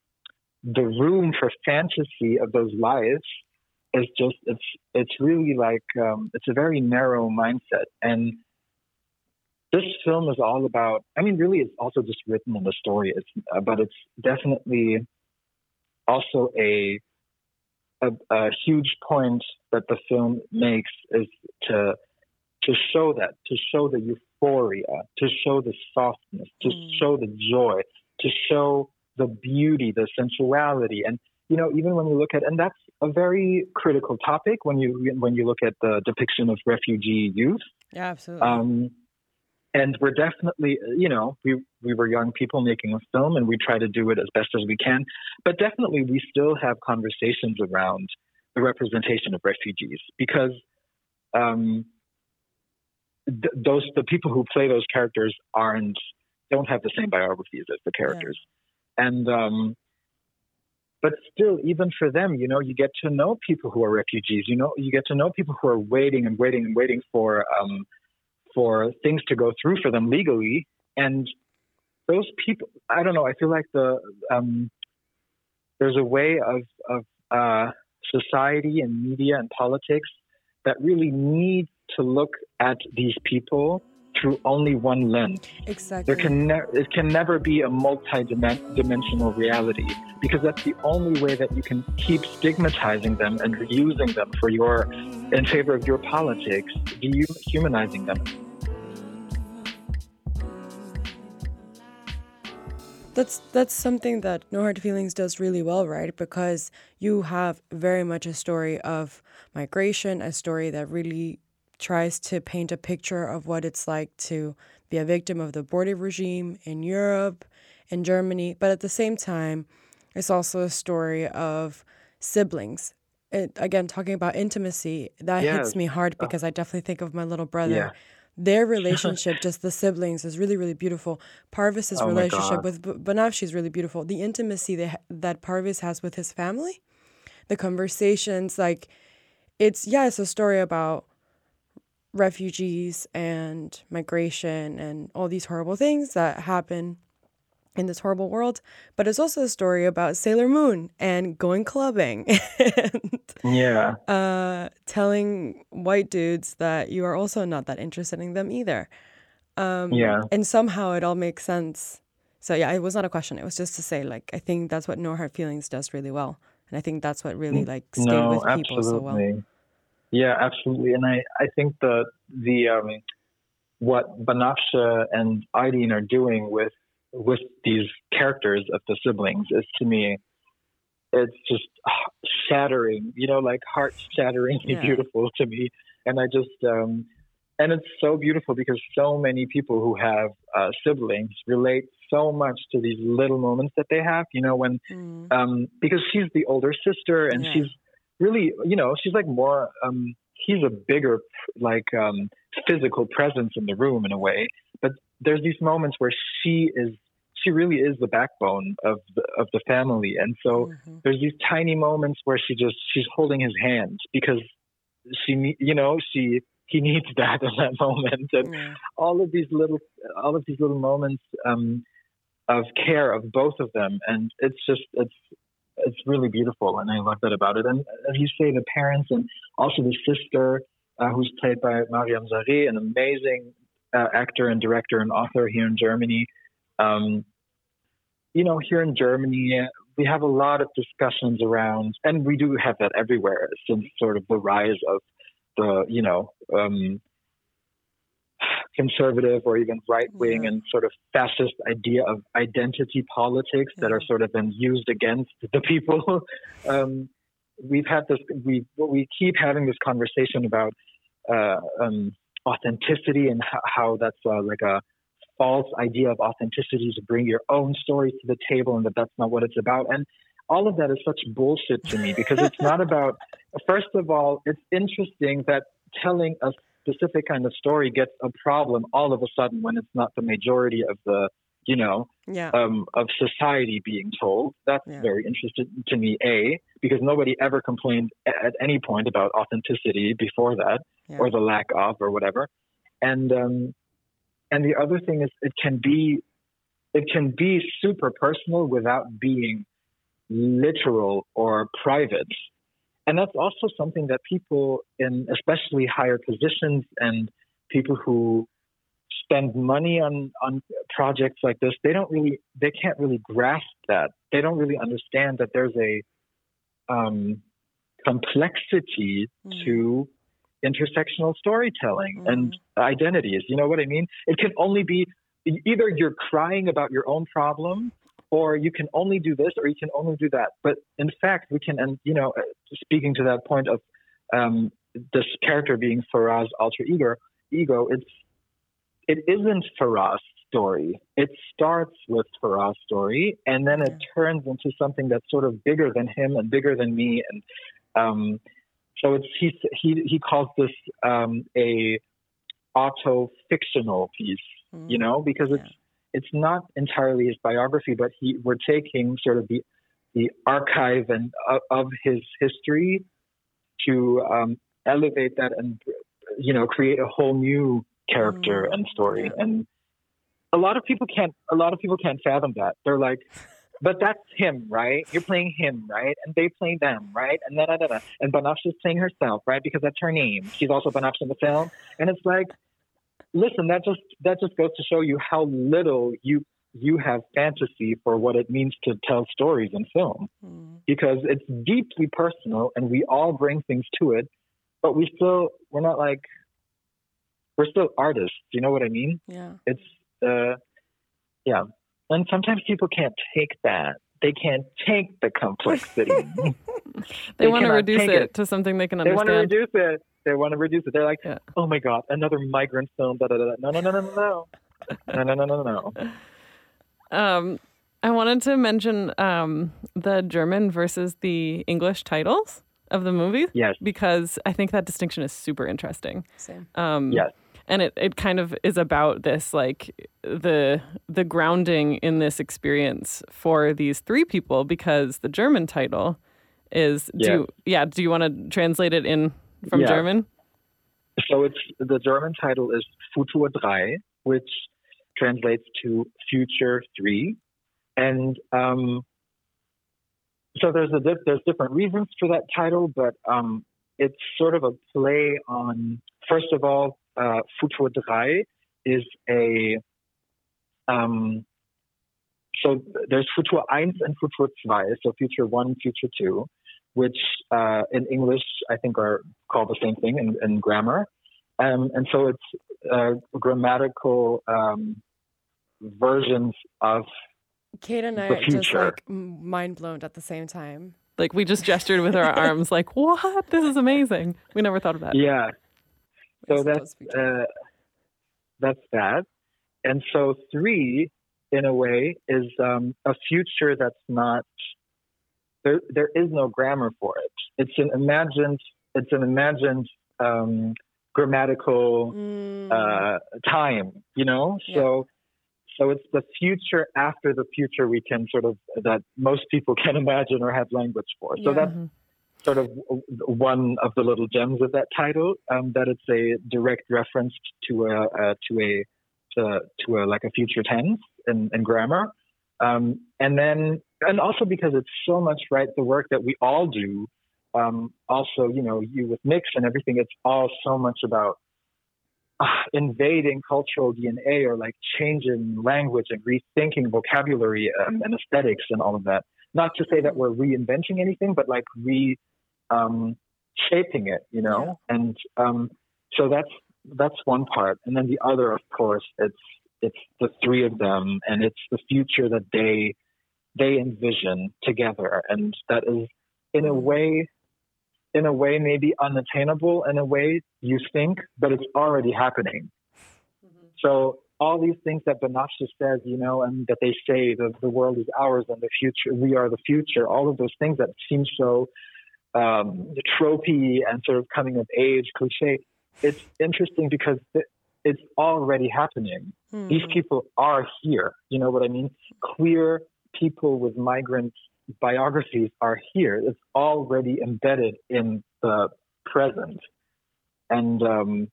[0.64, 3.22] the room for fantasy of those lives
[3.94, 7.84] is just it's it's really like um, it's a very narrow mindset.
[8.00, 8.34] And
[9.72, 13.10] this film is all about i mean really it's also just written in the story
[13.16, 14.98] it's but it's definitely
[16.08, 17.00] also a,
[18.02, 21.26] a a huge point that the film makes is
[21.68, 21.94] to
[22.64, 26.90] to show that to show the euphoria to show the softness to Mm.
[26.98, 27.80] show the joy
[28.20, 32.58] to show the beauty the sensuality and you know even when you look at and
[32.58, 34.88] that's a very critical topic when you
[35.18, 37.60] when you look at the depiction of refugee youth
[37.92, 38.48] yeah, absolutely.
[38.48, 38.90] um,
[39.74, 43.56] and we're definitely, you know, we we were young people making a film, and we
[43.56, 45.04] try to do it as best as we can.
[45.44, 48.08] But definitely, we still have conversations around
[48.54, 50.52] the representation of refugees because
[51.34, 51.86] um,
[53.26, 55.96] th- those the people who play those characters aren't
[56.50, 58.38] don't have the same biographies as the characters,
[58.98, 59.74] and um,
[61.00, 64.44] but still, even for them, you know, you get to know people who are refugees.
[64.46, 67.44] You know, you get to know people who are waiting and waiting and waiting for
[67.60, 67.84] um,
[68.54, 71.28] for things to go through for them legally, and
[72.08, 72.68] those people.
[72.88, 73.26] I don't know.
[73.26, 73.98] I feel like the
[74.30, 74.70] um,
[75.78, 77.72] there's a way of of uh,
[78.10, 80.08] society and media and politics
[80.64, 83.82] that really need to look at these people
[84.22, 85.40] through only one lens.
[85.66, 86.14] Exactly.
[86.14, 89.88] There can ne- it can never be a multi-dimensional reality
[90.22, 94.48] because that's the only way that you can keep stigmatizing them and using them for
[94.48, 94.90] your
[95.32, 98.22] in favor of your politics, dehumanizing them.
[103.14, 106.16] That's that's something that No Hard Feelings does really well, right?
[106.16, 109.22] Because you have very much a story of
[109.54, 111.40] migration, a story that really
[111.82, 114.54] tries to paint a picture of what it's like to
[114.88, 117.44] be a victim of the border regime in Europe,
[117.88, 119.66] in Germany, but at the same time,
[120.14, 121.84] it's also a story of
[122.20, 122.94] siblings.
[123.32, 125.56] It, again, talking about intimacy, that Yes.
[125.56, 126.24] hits me hard uh.
[126.24, 127.74] because I definitely think of my little brother.
[127.74, 127.90] Yeah.
[128.36, 131.20] Their relationship, just the siblings, is really, really beautiful.
[131.50, 134.04] Parvis's Oh relationship with B- Banafshe is really beautiful.
[134.04, 136.80] The intimacy that, that Parvis has with his family,
[137.48, 138.88] the conversations, like,
[139.58, 141.04] it's, yeah, it's a story about
[142.12, 146.96] refugees and migration and all these horrible things that happen
[147.74, 148.60] in this horrible world.
[148.96, 152.26] But it's also a story about Sailor Moon and going clubbing
[152.58, 153.94] and Yeah.
[154.08, 158.88] uh, telling white dudes that you are also not that interested in them either.
[159.56, 160.20] Um, Yeah.
[160.30, 162.00] And somehow it all makes sense.
[162.40, 163.38] So yeah, it was not a question.
[163.38, 166.10] It was just to say, like, I think that's what No Hard Feelings does really
[166.10, 169.16] well, and I think that's what really like stayed no, with people so well.
[170.12, 170.92] Yeah, absolutely.
[170.92, 172.90] And I, I think the the um,
[173.78, 176.72] what Banafshe and Eidin are doing with
[177.12, 180.18] with these characters of the siblings is to me,
[181.12, 181.64] it's just
[182.48, 183.12] shattering.
[183.16, 184.80] You know, like heart shatteringly Yeah.
[184.82, 185.70] beautiful to me.
[186.04, 187.06] And I just um,
[187.58, 192.60] and it's so beautiful because so many people who have uh, siblings relate so much
[192.72, 194.26] to these little moments that they have.
[194.34, 195.32] You know, when Mm.
[195.32, 197.52] um, because she's the older sister and Yeah.
[197.54, 197.70] she's
[198.22, 200.14] really, you know, she's like more, um,
[200.46, 201.20] he's a bigger,
[201.60, 202.28] like, um,
[202.68, 204.46] physical presence in the room in a way.
[204.80, 206.90] But there's these moments where she is,
[207.42, 210.14] she really is the backbone of the, of the family.
[210.18, 211.02] And so Mhm.
[211.04, 214.42] there's these tiny moments where she just, she's holding his hand because
[215.26, 218.30] she, you know, she, he needs that in that moment.
[218.32, 218.74] And Yeah.
[218.96, 219.78] all of these little
[220.22, 221.82] all of these little moments um,
[222.48, 225.14] of care of both of them and it's just it's
[225.78, 227.66] it's really beautiful and i love that about it.
[227.66, 230.62] And as you say the parents and also the sister
[230.98, 233.52] uh, who's played by Mariam Zaree an amazing
[233.94, 236.26] uh, actor and director and author here in germany.
[236.78, 237.24] Um,
[238.34, 242.56] you know here in germany we have a lot of discussions around and we do
[242.62, 245.00] have that everywhere since sort of the rise of
[245.56, 247.00] the you know um,
[248.74, 250.50] conservative or even right wing Yeah.
[250.50, 255.32] and sort of fascist idea of identity politics that are sort of been used against
[255.52, 256.22] the people.
[256.68, 257.08] um,
[257.62, 260.72] we've had this, we we keep having this conversation about
[261.32, 262.12] uh, um,
[262.46, 264.80] authenticity and how, how that's uh, like a
[265.38, 269.12] false idea of authenticity to bring your own story to the table and that that's
[269.18, 269.86] not what it's about.
[269.90, 270.06] And
[270.48, 273.16] all of that is such bullshit to me because it's not about,
[273.66, 275.64] first of all, it's interesting that
[276.02, 276.50] telling a
[276.86, 280.22] specific kind of story gets a problem all of a sudden when it's not the
[280.22, 281.28] majority of the,
[281.66, 282.50] you know, Yeah.
[282.54, 284.54] um, of society being told.
[284.66, 285.00] That's Yeah.
[285.02, 290.56] very interesting to me, A, because nobody ever complained at any point about authenticity before
[290.56, 291.18] that Yeah.
[291.18, 292.48] or the lack of or whatever.
[293.00, 293.74] And um,
[294.50, 296.18] and the other thing is it can be
[296.94, 299.64] it can be super personal without being
[300.28, 302.28] literal or private.
[303.06, 307.30] And that's also something that people in especially higher positions and
[307.70, 308.46] people who
[309.24, 310.62] spend money on on
[310.94, 314.10] projects like this, they don't really they can't really grasp that.
[314.30, 316.02] They don't really understand that there's a
[316.92, 317.42] um,
[318.04, 319.64] complexity Mm.
[319.64, 320.08] to
[320.64, 323.42] intersectional storytelling and identities.
[323.48, 324.06] You know what I mean?
[324.26, 325.06] It can only be
[325.44, 327.90] either you're crying about your own problem
[328.32, 330.52] or you can only do this or you can only do that.
[330.64, 332.32] But in fact, we can, and you know,
[332.82, 333.80] speaking to that point of
[334.34, 334.72] um,
[335.12, 337.14] this character being Faraz alter ego,
[337.52, 338.10] ego, it's
[339.06, 340.18] it isn't Faraz
[340.48, 340.98] story.
[341.16, 345.92] It starts with Faraz story, and then it turns into something that's sort of bigger
[345.94, 347.42] than him and bigger than me, and
[347.94, 348.40] um,
[349.04, 350.70] so it's he he he calls this
[351.02, 352.00] um, a
[352.74, 354.38] auto fictional piece,
[354.88, 355.74] you know, because it's
[356.12, 359.62] it's not entirely his biography, but he we're taking sort of the
[360.14, 363.04] the archive and of, of his history
[363.88, 365.80] to um, elevate that and
[366.38, 369.30] you know create a whole new character Mm, and story.
[369.38, 369.66] and
[370.52, 372.74] a lot of people can't a lot of people can't fathom that.
[372.84, 373.20] They're like
[373.80, 375.06] but that's him right?
[375.10, 376.16] You're playing him right?
[376.24, 377.38] And they play them right?
[377.48, 377.98] And da, da, da, da.
[378.20, 379.62] and Banafsh is playing herself right?
[379.62, 380.50] Because that's her name.
[380.58, 381.70] She's also Banafsh in the film.
[381.98, 382.46] And it's like
[383.34, 387.96] listen that just that just goes to show you how little you you have fantasy
[388.02, 390.28] for what it means to tell stories in film.
[390.44, 390.78] Mm.
[390.86, 394.28] because it's deeply personal and we all bring things to it
[394.82, 396.20] but we still we're not like
[397.58, 399.20] we're still artists you know what i mean?
[399.26, 399.52] Yeah.
[399.66, 399.82] it's
[400.26, 400.54] uh
[401.44, 401.62] yeah.
[402.10, 403.96] And sometimes people can't take that.
[404.20, 406.12] They can't take the complexity.
[406.94, 408.34] They, They want to reduce it, it.
[408.34, 410.92] to something they can understand they want to reduce it they want to reduce it
[410.92, 411.38] they're like Yeah.
[411.56, 413.54] oh my god another migrant film da, da, da, da.
[413.58, 414.46] no no no no no
[415.14, 416.10] no no no no no no
[417.10, 417.58] Um,
[418.02, 423.74] I wanted to mention um, the German versus the English titles of the movie yes
[423.82, 426.26] because I think that distinction is super interesting.
[426.38, 426.66] Same.
[426.74, 427.32] Um, yes
[427.68, 433.22] and it, it kind of is about this like the the grounding in this experience
[433.30, 436.18] for these three people because the German title
[436.70, 439.32] is do you, yeah do you want to translate it in
[439.68, 439.86] from Yeah.
[439.86, 440.26] German
[441.28, 444.48] So it's the German title is Futur 3, which
[445.16, 447.36] translates to Future 3.
[447.96, 449.02] And um,
[450.58, 453.64] so there's a there's different reasons for that title, but um,
[453.98, 458.44] it's sort of a play on first of all, uh, Futur 3
[458.86, 459.78] is a
[460.88, 461.44] um,
[462.62, 466.46] so there's Futur 1 and Futur 2, so Future 1, Future 2,
[466.94, 467.16] which
[467.50, 471.06] uh, in English I think are called the same thing in, in grammar.
[471.58, 472.46] Um, and so it's
[472.92, 475.00] uh, grammatical um,
[475.80, 477.04] versions of
[477.80, 478.84] Kate and I The are just future.
[478.86, 480.94] like mind blown at the same time.
[481.18, 484.94] like we just gestured with our arms like what this is amazing we never thought
[484.94, 485.50] of that yeah.
[486.48, 487.44] So that's those uh,
[488.58, 489.24] that's that.
[489.84, 491.08] And so three,
[491.52, 494.44] in a way, is um, a future that's not.
[495.64, 497.32] There, there is no grammar for it.
[497.58, 498.60] It's an imagined.
[498.94, 499.88] It's an imagined
[500.20, 500.74] um,
[501.14, 502.16] grammatical
[502.72, 503.16] Mm.
[503.16, 503.18] uh,
[503.50, 504.58] time, you know?
[504.66, 504.76] Yeah.
[504.76, 505.06] So
[505.78, 509.96] so it's the future after the future we can sort of that most people can
[509.96, 511.36] imagine or have language for.
[511.44, 511.66] So Yeah.
[511.66, 511.76] that's
[512.44, 512.70] sort of
[513.26, 517.32] one of the little gems of that title, um, that it's a direct reference
[517.68, 518.84] to a, uh, to a
[519.34, 522.12] to, to a like a future tense in, in grammar.
[522.60, 526.66] Um, and then and also because it's so much right the work that we all
[526.66, 527.08] do
[527.54, 531.38] um, also, you know, you with mix and everything, it's all so much about
[532.40, 538.80] uh, invading cultural DNA or like changing language and rethinking vocabulary um, and aesthetics and
[538.80, 539.24] all of that.
[539.54, 542.16] Not to say that we're reinventing anything, but like re
[542.70, 543.16] um,
[543.70, 544.78] shaping it, you know.
[544.88, 545.70] And um,
[546.14, 546.48] so that's
[546.96, 549.36] that's one part, and then the other, of course, it's
[549.82, 552.94] it's the three of them, and it's the future that they
[553.58, 556.08] they envision together, and that is
[556.54, 557.28] in a way
[558.14, 562.70] in a way maybe unattainable in a way you think, but it's already happening.
[563.78, 567.70] So all these things that Banafshe says, you know, and that they say the, the
[567.70, 570.90] world is ours and the future, we are the future, all of those things that
[571.08, 571.68] seem so
[572.34, 575.60] um, tropey and sort of coming of age, cliche.
[576.02, 577.44] It's interesting because it,
[577.84, 579.32] it's already happening.
[579.54, 579.68] Mm.
[579.68, 581.12] These people are here.
[581.28, 581.90] You know what I mean?
[582.20, 582.82] Queer
[583.18, 584.32] people with migrant
[584.80, 586.22] biographies are here.
[586.24, 588.68] It's already embedded in the
[589.06, 589.58] present.
[590.50, 591.28] And um,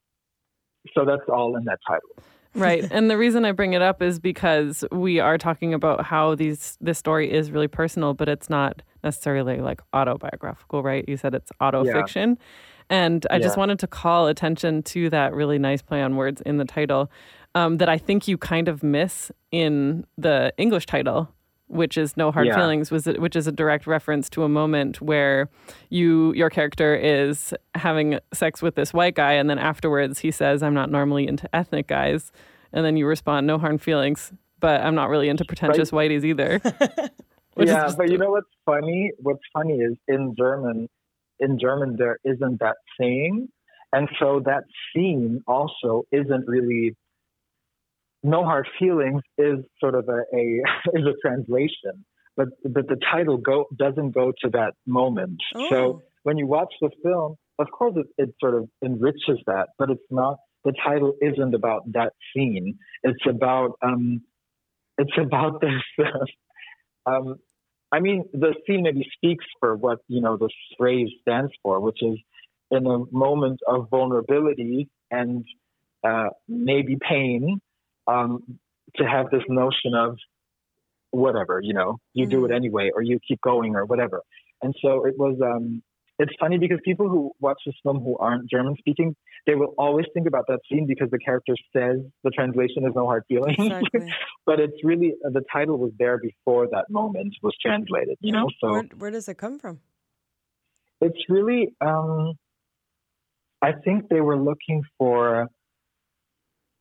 [0.94, 2.10] so that's all in that title.
[2.56, 6.34] right and the reason i bring it up is because we are talking about how
[6.34, 11.36] these this story is really personal but it's not necessarily like autobiographical right you said
[11.36, 12.40] it's auto fiction
[12.90, 16.58] and i just wanted to call attention to that really nice play on words in
[16.58, 17.12] the title
[17.54, 21.32] um, that i think you kind of miss in the english title
[21.70, 22.56] which is no hard Yeah.
[22.56, 25.50] feelings was which is a direct reference to a moment where
[25.90, 30.62] you your character is having sex with this white guy and then afterwards he says
[30.64, 32.32] i'm not normally into ethnic guys
[32.74, 36.60] and then you respond no hard feelings but i'm not really into pretentious whiteies either
[37.56, 39.12] Which is yeah, just- but you know what's funny?
[39.20, 40.88] What's funny is in German,
[41.40, 43.50] in German there isn't that saying,
[43.92, 44.64] and so that
[44.94, 46.96] scene also isn't really.
[48.24, 50.62] No hard feelings is sort of a, a
[50.94, 52.06] is a translation,
[52.36, 55.40] but but the title go doesn't go to that moment.
[55.56, 55.70] Oh.
[55.70, 59.90] So when you watch the film, of course it, it sort of enriches that, but
[59.90, 60.38] it's not.
[60.66, 62.78] The title isn't about that scene.
[63.04, 64.22] It's about um,
[64.98, 65.62] it's about
[65.98, 66.06] this.
[67.06, 67.38] um,
[67.92, 72.02] I mean, the scene maybe speaks for what you know this phrase stands for, which
[72.02, 72.18] is
[72.72, 75.46] in a moment of vulnerability and
[76.08, 77.60] uh, maybe pain,
[78.10, 78.60] um,
[78.96, 80.18] to have this notion of
[81.12, 84.22] whatever, you know, you do it anyway, or you keep going, or whatever.
[84.62, 85.40] And so it was.
[85.44, 85.84] Um,
[86.22, 89.16] it's funny because people who watch this film who aren't German speaking,
[89.48, 93.06] they will always think about that scene because the character says the translation is no
[93.06, 93.56] hard feelings.
[93.58, 94.14] Exactly.
[94.46, 98.18] but it's really the title was there before that moment was translated.
[98.20, 99.80] You know, so where, where does it come from?
[101.02, 101.74] it's really.
[101.82, 102.34] Um,
[103.62, 105.48] I think they were looking for.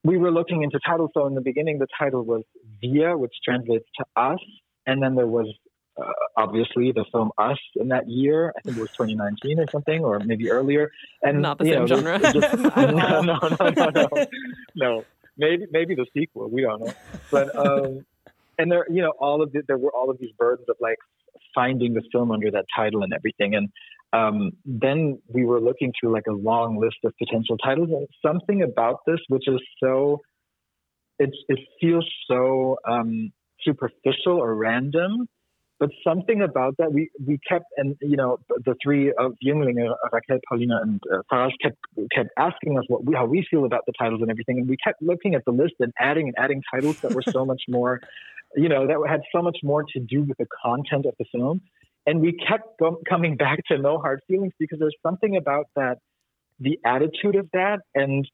[0.03, 1.11] We were looking into titles.
[1.13, 2.43] So in the beginning, the title was
[2.81, 4.39] "Wir," which translates to us,
[4.85, 5.47] and then there was
[5.99, 6.05] uh,
[6.37, 8.53] obviously the film Us in that year.
[8.57, 10.91] I think it was 2019 or something, or maybe earlier.
[11.21, 12.19] And Not the same know, genre.
[12.19, 14.25] just- no, no, no, no, no,
[14.75, 15.05] no.
[15.37, 16.49] Maybe maybe the sequel.
[16.49, 16.93] We don't know.
[17.31, 18.05] But um,
[18.57, 20.97] and there, you know, all of the, there were all of these burdens of like
[21.53, 23.55] finding the film under that title and everything.
[23.55, 23.69] And
[24.13, 28.63] um, then we were looking through like a long list of potential titles, and something
[28.63, 30.19] about this which is so
[31.19, 33.31] it it feels so um,
[33.61, 35.27] superficial or random.
[35.79, 39.93] But something about that we we kept and you know the three of Jüngling, uh,
[40.11, 41.77] Raquel, Paulina, and uh, Faraz kept
[42.13, 44.75] kept asking us what we, how we feel about the titles and everything, and we
[44.75, 48.01] kept looking at the list and adding and adding titles that were so much more,
[48.57, 51.61] you know, that had so much more to do with the content of the film,
[52.05, 55.99] and we kept go- coming back to No Hard Feelings because there's something about that,
[56.59, 58.29] the attitude of that, and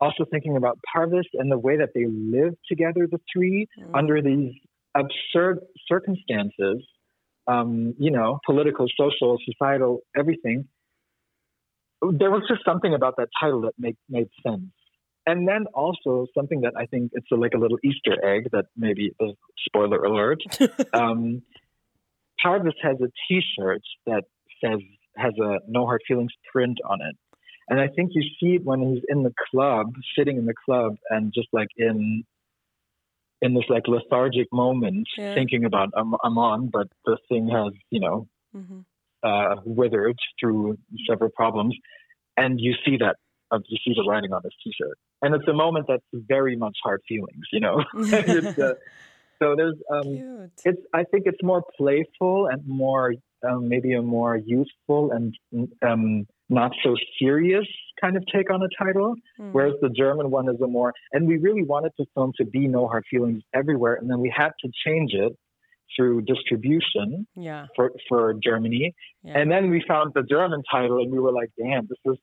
[0.00, 4.52] also thinking about Parvis and the way that they live together, the three, under these
[4.98, 6.84] absurd circumstances,
[7.46, 10.68] um, you know, political, social, societal, everything.
[12.02, 14.70] There was just something about that title that made made sense.
[15.26, 18.66] And then also something that I think it's a, like a little Easter egg that
[18.76, 19.32] maybe uh,
[19.66, 20.40] spoiler alert.
[20.94, 21.42] um,
[22.42, 24.24] Parvis has a T-shirt that
[24.64, 24.80] says
[25.16, 27.16] has a No Hard Feelings print on it,
[27.68, 30.96] and I think you see it when he's in the club, sitting in the club,
[31.10, 32.24] and just like in
[33.42, 35.34] in this like lethargic moment, Yeah.
[35.34, 38.84] thinking about I'm, on, but the thing has you know Mhm.
[39.22, 40.78] uh, withered through
[41.08, 41.76] several problems,
[42.36, 43.16] and you see that
[43.50, 46.76] uh, you see the writing on his T-shirt, and it's a moment that's very much
[46.82, 47.82] hard feelings, you know.
[48.12, 48.74] uh,
[49.40, 50.22] so there's um,
[50.64, 53.14] it's I think it's more playful and more
[53.48, 55.34] um, maybe a more useful and
[55.82, 57.66] um, not so serious
[58.00, 59.52] kind of take on a title, Mm.
[59.52, 62.68] whereas the German one is a more and we really wanted the film to be
[62.68, 65.32] no hard feelings everywhere, and then we had to change it
[65.96, 67.66] through distribution Yeah.
[67.74, 68.94] for for Germany,
[69.24, 69.38] Yeah.
[69.38, 72.18] and then we found the German title, and we were like, damn, this is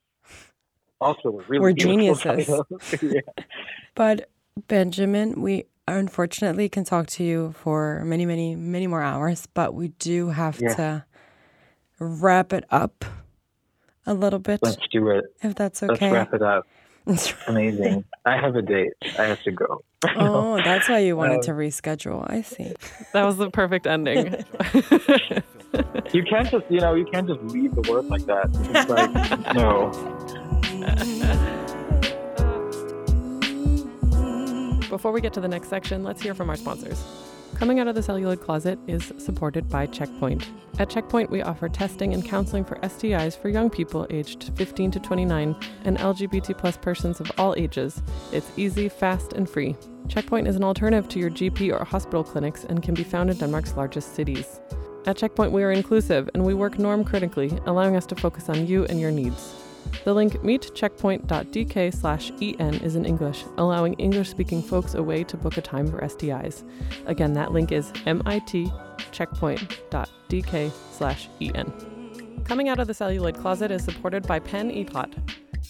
[1.01, 2.47] also a really We're geniuses.
[3.01, 3.21] yeah.
[3.95, 4.29] But
[4.67, 9.89] Benjamin, we unfortunately can talk to you for many, many, many more hours, but we
[9.99, 11.05] do have to
[11.99, 13.03] wrap it up
[14.05, 15.25] a little bit, Let's do it.
[15.41, 15.89] if that's okay.
[15.91, 16.11] Let's okay.
[16.11, 16.67] wrap it up.
[17.47, 18.03] Amazing.
[18.25, 18.93] I have a date.
[19.19, 19.83] I have to go.
[20.15, 22.25] oh, that's why you wanted Um, to reschedule.
[22.29, 22.73] I see.
[23.13, 24.43] That was the perfect ending.
[26.13, 28.47] You can't just, you know, you can't just leave the word like that.
[28.71, 29.11] It's like,
[29.53, 29.91] no.
[34.89, 37.03] Before we get to the next section, let's hear from our sponsors.
[37.55, 40.51] Coming Out of the Celluloid Closet is supported by Checkpoint.
[40.77, 44.99] At Checkpoint, we offer testing and counseling for STIs for young people aged 15 to
[44.99, 48.03] 29 and LGBT plus persons of all ages.
[48.33, 49.77] It's easy, fast, and free.
[50.09, 53.37] Checkpoint is an alternative to your GP or hospital clinics and can be found in
[53.37, 54.59] Denmark's largest cities.
[55.05, 58.67] At Checkpoint, we are inclusive and we work norm critically, allowing us to focus on
[58.67, 59.64] you and your needs.
[60.03, 65.37] The link meetcheckpoint.dk slash en is in English, allowing English speaking folks a way to
[65.37, 66.63] book a time for STIs.
[67.07, 71.95] Again, that link is mitcheckpoint.dk slash en.
[72.45, 75.15] Coming out of the celluloid closet is supported by Pan Idræt.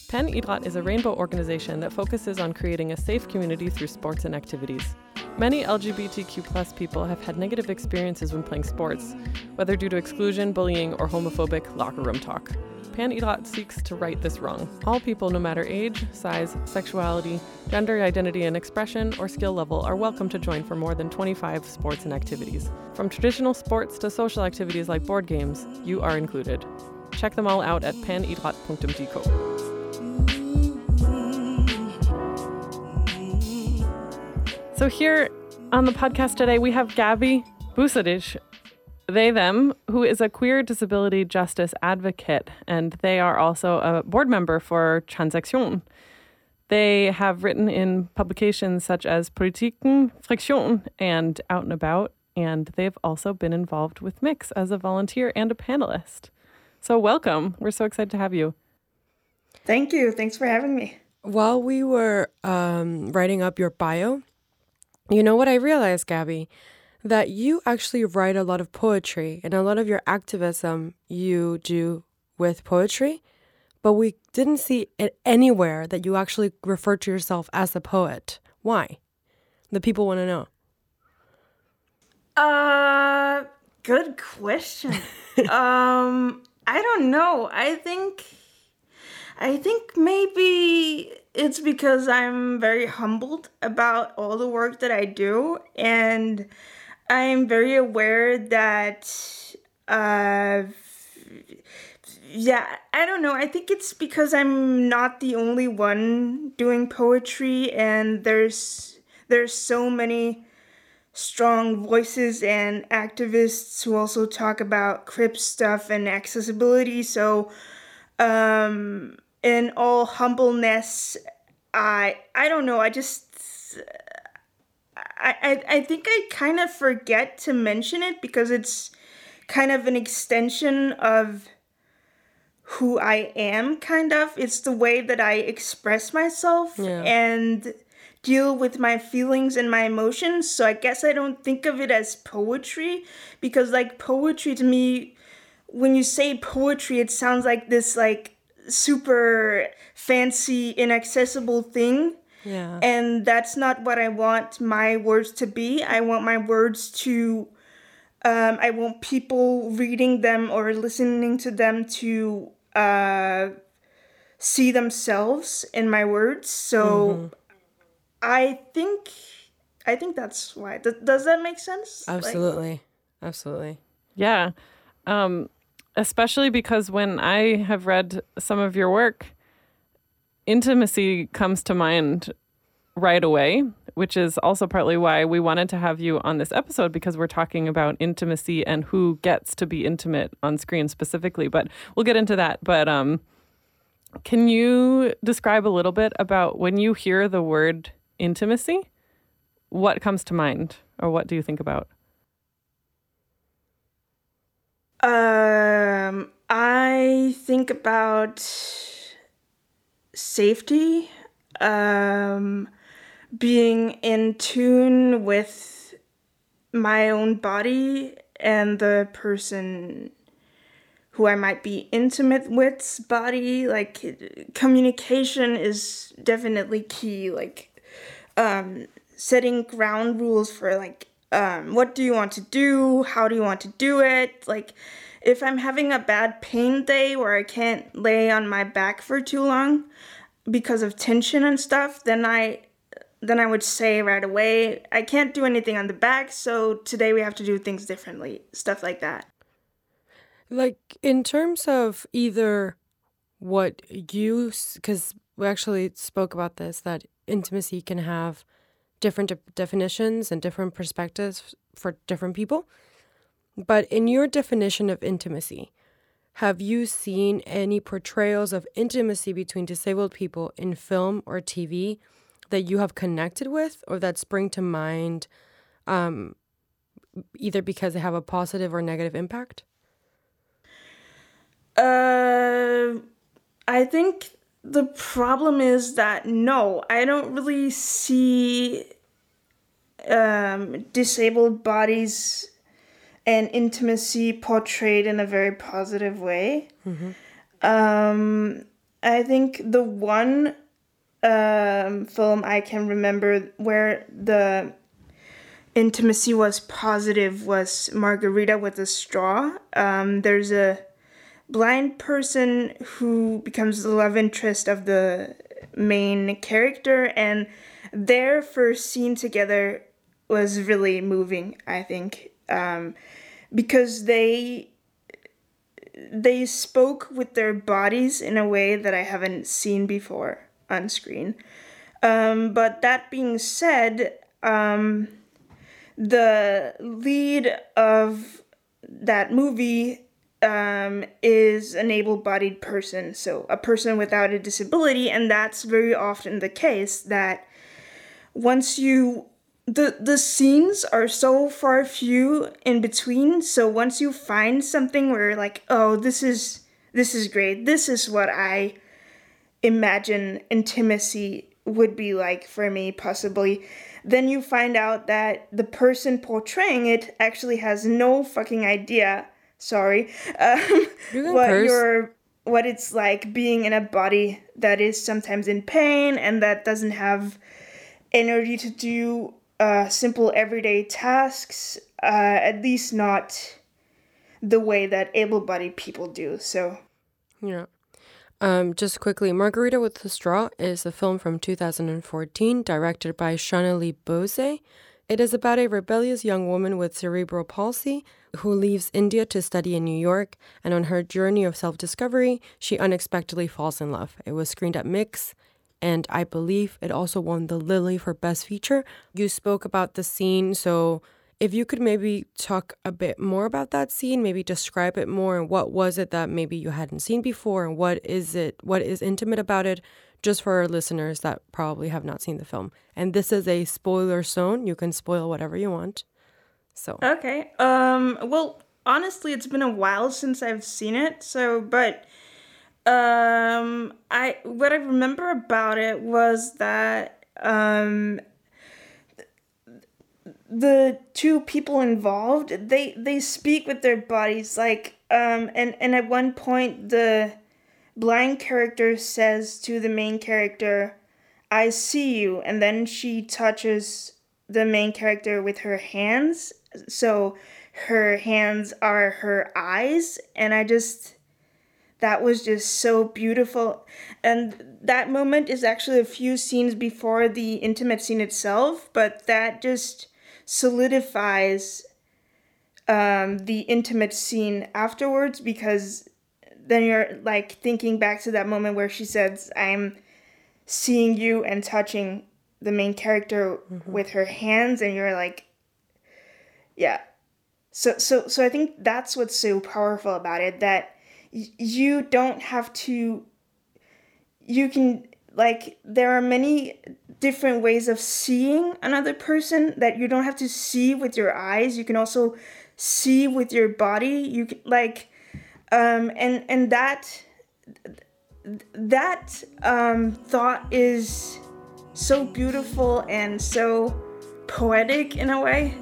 [0.10, 4.26] Pan Idræt is a rainbow organization that focuses on creating a safe community through sports
[4.26, 4.96] and activities.
[5.38, 9.16] Many LGBTQ people have had negative experiences when playing sports,
[9.56, 12.52] whether due to exclusion, bullying, or homophobic locker room talk.
[12.96, 14.70] Pan Idræt seeks to right this wrong.
[14.86, 19.98] All people, no matter age, size, sexuality, gender identity and expression, or skill level, are
[19.98, 22.72] welcome to join for more than 25 sports and activities.
[22.94, 26.66] From traditional sports to social activities like board games, you are included.
[27.12, 29.26] Check them all out at panidrat.dk.
[34.78, 35.30] So here
[35.74, 37.44] on the podcast today, we have Gabby
[37.76, 38.38] Busadic,
[39.08, 44.28] they them, who is a queer disability justice advocate, and they are also a board
[44.28, 45.82] member for Transaction.
[46.70, 52.98] They have written in publications such as Politiken, Friktion, and Out and About, and they've
[53.04, 56.30] also been involved with Mix as a volunteer and a panelist.
[56.82, 57.56] So, welcome.
[57.60, 58.56] We're so excited to have you.
[59.66, 60.12] Thank you.
[60.12, 60.98] Thanks for having me.
[61.22, 64.22] While we were um, writing up your bio,
[65.10, 66.50] you know what I realized, Gabby?
[67.06, 71.60] That you actually write a lot of poetry and a lot of your activism you
[71.60, 72.04] do
[72.40, 73.22] with poetry,
[73.84, 78.40] but we didn't see it anywhere that you actually refer to yourself as a poet.
[78.64, 78.98] Why?
[79.72, 80.48] The people want to know.
[82.36, 83.44] Uh,
[83.84, 84.92] good question.
[85.50, 87.50] um, I don't know.
[87.54, 88.26] I think
[89.38, 95.60] I think maybe it's because I'm very humbled about all the work that I do
[95.76, 96.48] and
[97.10, 99.06] I'm very aware that
[99.88, 100.64] uh
[102.28, 103.34] yeah, I don't know.
[103.34, 109.90] I think it's because I'm not the only one doing poetry and there's there's so
[109.90, 110.46] many
[111.14, 117.04] strong voices and activists who also talk about crip stuff and accessibility.
[117.04, 117.52] So
[118.20, 121.18] um in all humbleness,
[121.74, 122.80] I I don't know.
[122.82, 123.80] I just
[125.18, 128.92] I I, I think I kind of forget to mention it because it's
[129.48, 131.48] kind of an extension of
[132.64, 133.78] who I am.
[133.78, 137.04] Kind of, it's the way that I express myself Yeah.
[137.04, 137.74] and
[138.24, 140.50] deal with my feelings and my emotions.
[140.50, 143.04] So I guess I don't think of it as poetry
[143.40, 145.16] because like poetry to me
[145.68, 148.36] when you say poetry it sounds like this like
[148.68, 152.80] super fancy inaccessible thing Yeah.
[152.82, 155.84] and that's not what I want my words to be.
[155.84, 157.48] I want my words to
[158.24, 163.50] um, I want people reading them or listening to them to uh,
[164.40, 166.50] see themselves in my words.
[166.50, 167.32] So
[168.22, 169.10] I think
[169.86, 170.80] I think that's why.
[170.80, 172.06] Th- does that make sense?
[172.08, 172.82] Like- Absolutely.
[173.22, 173.78] Absolutely.
[174.16, 174.52] Yeah.
[175.06, 175.50] Um,
[175.96, 179.35] especially because when I have read some of your work,
[180.46, 182.34] intimacy comes to mind
[182.96, 183.64] right away,
[183.96, 187.28] which is also partly why we wanted to have you on this episode because we're
[187.28, 191.48] talking about intimacy and who gets to be intimate on screen specifically.
[191.48, 192.64] But we'll get into that.
[192.64, 193.20] But um,
[194.24, 198.90] can you describe a little bit about when you hear the word intimacy?
[199.70, 201.90] What comes to mind, or what do you think about?
[205.02, 208.40] Um, I think about
[210.16, 211.12] safety,
[211.62, 212.70] um,
[213.38, 215.94] being in tune with
[216.72, 220.12] my own body and the person
[221.12, 223.68] who I might be intimate with's body.
[223.68, 227.32] Like, communication is definitely key.
[227.32, 227.72] Like,
[228.38, 233.36] um, setting ground rules for like um, what do you want to do how do
[233.36, 234.74] you want to do it like
[235.26, 239.20] if i'm having a bad pain day where i can't lay on my back for
[239.20, 239.84] too long
[240.50, 242.60] because of tension and stuff then i
[243.22, 247.12] then i would say right away i can't do anything on the back so today
[247.12, 249.26] we have to do things differently stuff like that
[250.50, 252.76] Like in terms of either
[253.40, 258.46] what you, because we actually spoke about this, that intimacy can have
[259.00, 262.68] different de- definitions and different perspectives for different people.
[263.58, 265.72] But in your definition of intimacy,
[266.40, 272.00] have you seen any portrayals of intimacy between disabled people in film or TV
[272.50, 275.28] that you have connected with or that spring to mind
[275.88, 276.36] um,
[277.38, 279.64] either because they have a positive or negative impact?
[281.78, 282.96] Uh,
[283.68, 284.32] I think
[284.64, 288.86] the problem is that no, I don't really see
[290.10, 292.50] um, disabled bodies
[293.26, 296.68] and intimacy portrayed in a very positive way.
[297.62, 298.66] Um,
[299.02, 300.56] I think the one
[301.24, 304.74] um, film I can remember where the
[305.74, 309.58] intimacy was positive was Margarita with a Straw.
[309.74, 310.80] Um, there's a
[311.50, 315.36] blind person who becomes the love interest of the
[315.76, 317.48] main character and
[317.92, 319.84] their first scene together
[320.28, 322.96] was really moving i think um,
[323.54, 324.70] because they
[326.12, 331.36] they spoke with their bodies in a way that i haven't seen before on screen.
[332.04, 335.08] Um, but that being said um,
[335.98, 338.42] the lead of
[338.88, 340.02] that movie
[340.42, 345.96] um, is an able bodied person, so a person without a disability, and that's very
[345.96, 347.48] often the case that
[348.34, 349.26] once you
[349.68, 355.30] the the scenes are so far few in between so once you find something where
[355.30, 356.62] you're like oh this is
[356.94, 358.74] this is great this is what i
[359.64, 363.66] imagine intimacy would be like for me possibly
[364.04, 369.26] then you find out that the person portraying it actually has no fucking idea
[369.58, 370.60] sorry um,
[371.34, 371.68] what curse.
[371.68, 372.12] your
[372.44, 376.92] what it's like being in a body that is sometimes in pain and that doesn't
[376.92, 377.40] have
[378.12, 383.58] energy to do uh, simple everyday tasks, uh, at least not
[384.42, 386.38] the way that able bodied people do.
[386.40, 386.78] So,
[387.42, 387.66] Yeah.
[388.42, 393.96] Um, just quickly, Margarita with the Straw is a film from 2014 directed by Shonali
[394.04, 394.60] Bose.
[395.08, 398.04] It is about a rebellious young woman with cerebral palsy
[398.38, 402.42] who leaves India to study in New York, and on her journey of self discovery,
[402.60, 404.18] she unexpectedly falls in love.
[404.26, 405.34] It was screened at Mix,
[405.86, 408.84] and I believe it also won the Lily for Best Feature.
[409.14, 411.04] You spoke about the scene, so
[411.40, 415.38] if you could maybe talk a bit more about that scene, maybe describe it more,
[415.38, 418.82] and what was it that maybe you hadn't seen before, and what is it, what
[418.82, 419.80] is intimate about it,
[420.24, 422.72] just for our listeners that probably have not seen the film.
[422.96, 426.04] And this is a spoiler zone; you can spoil whatever you want.
[426.74, 427.52] So okay.
[427.60, 431.22] Um, well, honestly, it's been a while since I've seen it.
[431.22, 432.06] So, but
[432.86, 438.20] um, I what I remember about it was that um,
[440.50, 446.08] the two people involved they they speak with their bodies like um and and at
[446.08, 447.34] one point the
[447.98, 450.96] blind character says to the main character
[451.52, 454.16] i see you and then she touches
[454.48, 456.54] the main character with her hands.
[456.88, 457.38] So
[457.88, 461.15] her hands are her eyes and i just
[462.00, 463.86] that was just so beautiful.
[464.24, 469.62] And that moment is actually a few scenes before the intimate scene itself but that
[469.62, 470.08] just
[470.46, 471.86] solidifies
[472.88, 476.08] um, the intimate scene afterwards because
[476.68, 479.98] then you're like thinking back to that moment where she says i'm
[480.68, 482.24] seeing you and touching
[482.62, 485.46] the main character with her hands and you're like
[486.76, 487.02] yeah.
[487.72, 490.95] So so so i think that's what's so powerful about it that
[491.36, 493.26] you don't have to
[494.46, 496.80] you can like there are many
[497.20, 501.78] different ways of seeing another person that you don't have to see with your eyes.
[501.78, 502.36] You can also
[502.78, 504.18] see with your body.
[504.38, 505.10] You can like
[505.72, 507.24] um and and that
[508.74, 511.40] that um thought is
[511.94, 513.90] so beautiful and so
[514.48, 515.76] poetic in a way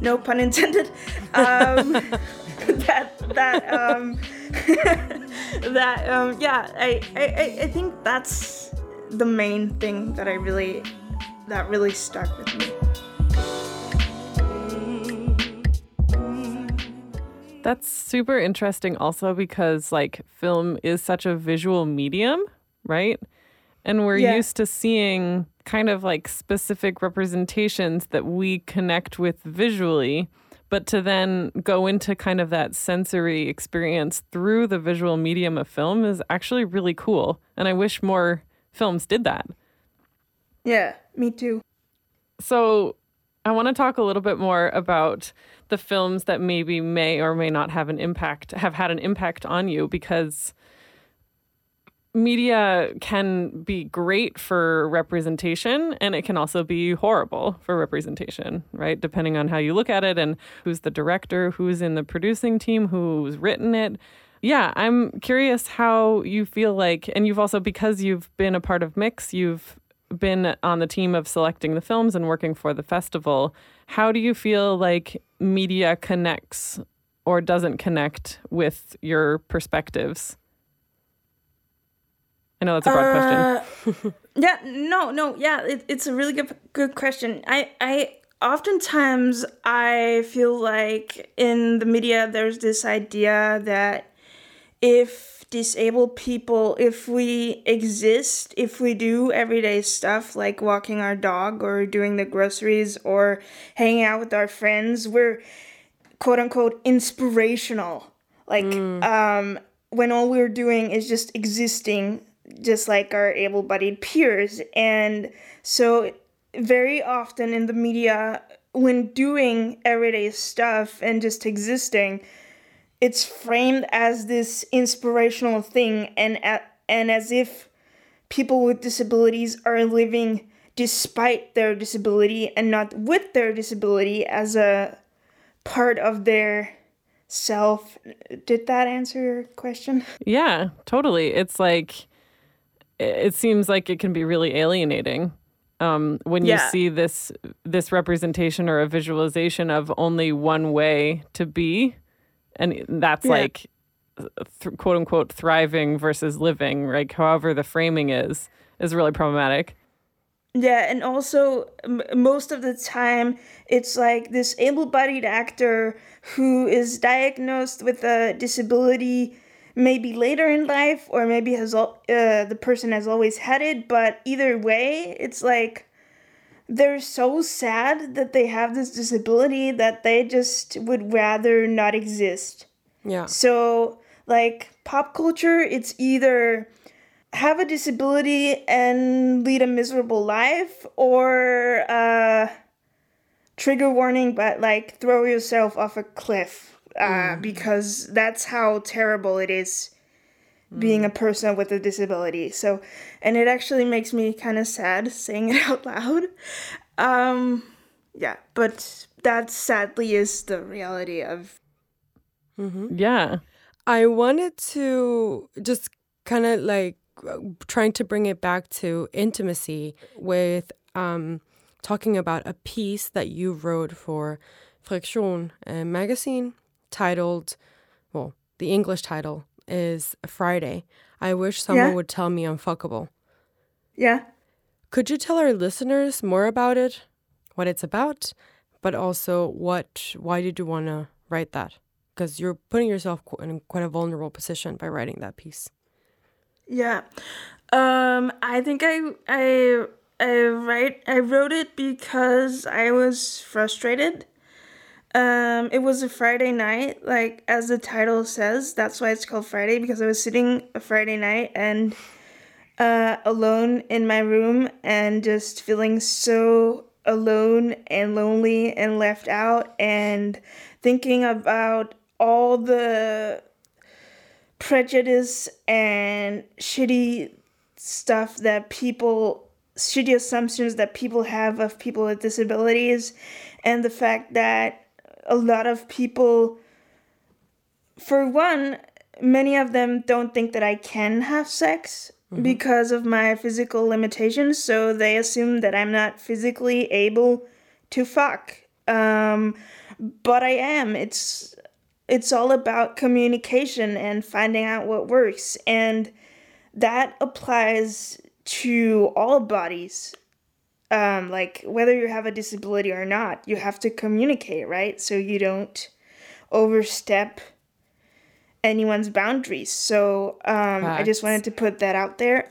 [0.00, 0.90] no pun intended
[1.34, 1.92] um
[2.86, 4.18] that that um
[5.74, 8.70] that um yeah I, I I- think that's
[9.10, 10.82] the main thing that I really
[11.48, 12.66] that really stuck with me.
[17.62, 22.42] That's super interesting also because like film is such a visual medium,
[22.86, 23.18] right?
[23.88, 24.36] And we're Yeah.
[24.36, 30.28] used to seeing kind of like specific representations that we connect with visually,
[30.68, 35.66] but to then go into kind of that sensory experience through the visual medium of
[35.66, 37.40] film is actually really cool.
[37.56, 39.46] And I wish more films did that.
[40.64, 41.62] Yeah, me too.
[42.40, 42.96] So,
[43.46, 45.32] I want to talk a little bit more about
[45.68, 49.46] the films that maybe may or may not have an impact, have had an impact
[49.46, 50.52] on you because
[52.22, 59.00] media can be great for representation and it can also be horrible for representation, right?
[59.00, 62.58] Depending on how you look at it and who's the director, who's in the producing
[62.58, 63.98] team, who's written it.
[64.42, 68.82] Yeah, I'm curious how you feel like, and you've also, because you've been a part
[68.82, 69.76] of Mix, you've
[70.16, 73.54] been on the team of selecting the films and working for the festival.
[73.86, 76.80] How do you feel like media connects
[77.24, 80.36] or doesn't connect with your perspectives?
[82.60, 84.12] I know that's a broad question.
[84.12, 87.42] Uh, yeah, no, no, yeah, it, it's a really good good question.
[87.46, 94.12] I I oftentimes I feel like in the media there's this idea that
[94.80, 101.62] if disabled people if we exist if we do everyday stuff like walking our dog
[101.62, 103.40] or doing the groceries or
[103.76, 105.42] hanging out with our friends we're
[106.18, 108.12] quote unquote inspirational
[108.46, 108.66] like
[109.02, 112.20] um when all we're doing is just existing
[112.60, 115.30] just like our able-bodied peers and
[115.62, 116.12] so
[116.56, 118.42] very often in the media
[118.72, 122.20] when doing everyday stuff and just existing
[123.00, 126.38] it's framed as this inspirational thing and
[126.88, 127.68] and as if
[128.28, 134.96] people with disabilities are living despite their disability and not with their disability as a
[135.64, 136.76] part of their
[137.26, 137.98] self.
[138.46, 140.04] Did that answer your question?
[140.24, 141.34] Yeah, totally.
[141.34, 142.06] It's like
[142.98, 145.32] it seems like it can be really alienating
[145.80, 147.30] um, when you see this
[147.64, 151.94] this representation or a visualization of only one way to be,
[152.56, 153.30] and that's Yeah.
[153.30, 153.66] like
[154.18, 156.88] th- quote unquote thriving versus living.
[156.88, 158.48] Like however the framing is
[158.80, 159.76] is really problematic.
[160.54, 163.38] Yeah, and also m- most of the time
[163.68, 165.96] it's like this able-bodied actor
[166.34, 169.36] who is diagnosed with a disability
[169.78, 174.20] maybe later in life or maybe has uh, the person has always had it, but
[174.24, 175.88] either way, it's like
[176.68, 182.66] they're so sad that they have this disability that they just would rather not exist.
[183.04, 183.26] Yeah.
[183.26, 186.68] So, like pop culture, it's either
[187.32, 192.48] have a disability and lead a miserable life, or uh,
[193.56, 199.50] trigger warning, but like throw yourself off a cliff uh, because that's how terrible it
[199.50, 199.90] is
[200.76, 202.50] being a person with a disability.
[202.50, 202.80] So,
[203.22, 206.24] and it actually makes me kind of sad saying it out loud.
[206.98, 207.62] Um,
[208.14, 211.60] yeah, but that sadly is the reality of
[212.96, 213.38] Yeah.
[213.86, 215.88] I wanted to just
[216.24, 221.40] kind of like uh, trying to bring it back to intimacy with um,
[221.82, 224.38] talking about a piece that you wrote for
[224.82, 226.54] Friktion magazine
[226.90, 227.56] titled,
[228.12, 230.84] well, the English title is Friday.
[231.20, 231.94] I wish someone Yeah.
[231.94, 233.08] would tell me I'm fuckable.
[233.94, 234.20] yeah.
[234.90, 237.02] Could you tell our listeners more about it,
[237.56, 238.32] what it's about,
[238.80, 241.74] but also what why did you want to write that?
[242.14, 245.68] Because you're putting yourself in quite a vulnerable position by writing that piece.
[246.66, 247.02] Yeah.
[247.70, 249.84] Um I think I I
[250.20, 254.24] I write I wrote it because I was frustrated.
[255.18, 259.46] Um it was a Friday night, like as the title says, that's why it's called
[259.46, 261.96] Friday because I was sitting a Friday night and
[262.78, 269.74] uh alone in my room and just feeling so alone and lonely and left out
[269.80, 270.40] and
[270.82, 273.42] thinking about all the
[274.60, 277.34] prejudice and shitty
[277.76, 283.14] stuff that people shitty assumptions that people have of people with disabilities
[283.64, 284.84] and the fact that
[285.28, 286.58] a lot of people
[287.98, 288.78] for one
[289.20, 292.12] many of them don't think that I can have sex
[292.42, 297.46] because of my physical limitations so they assume that I'm not physically able
[297.90, 298.56] to fuck.
[298.86, 299.54] Um
[300.22, 300.94] but I am.
[300.94, 301.54] It's
[302.06, 306.12] it's all about communication and finding out what works and
[306.74, 310.14] that applies to all bodies
[310.90, 315.00] um like whether you have a disability or not you have to communicate right?
[315.00, 315.88] So you don't
[316.50, 317.40] overstep
[318.64, 319.70] anyone's boundaries.
[319.72, 322.50] So um i just wanted to put that out there.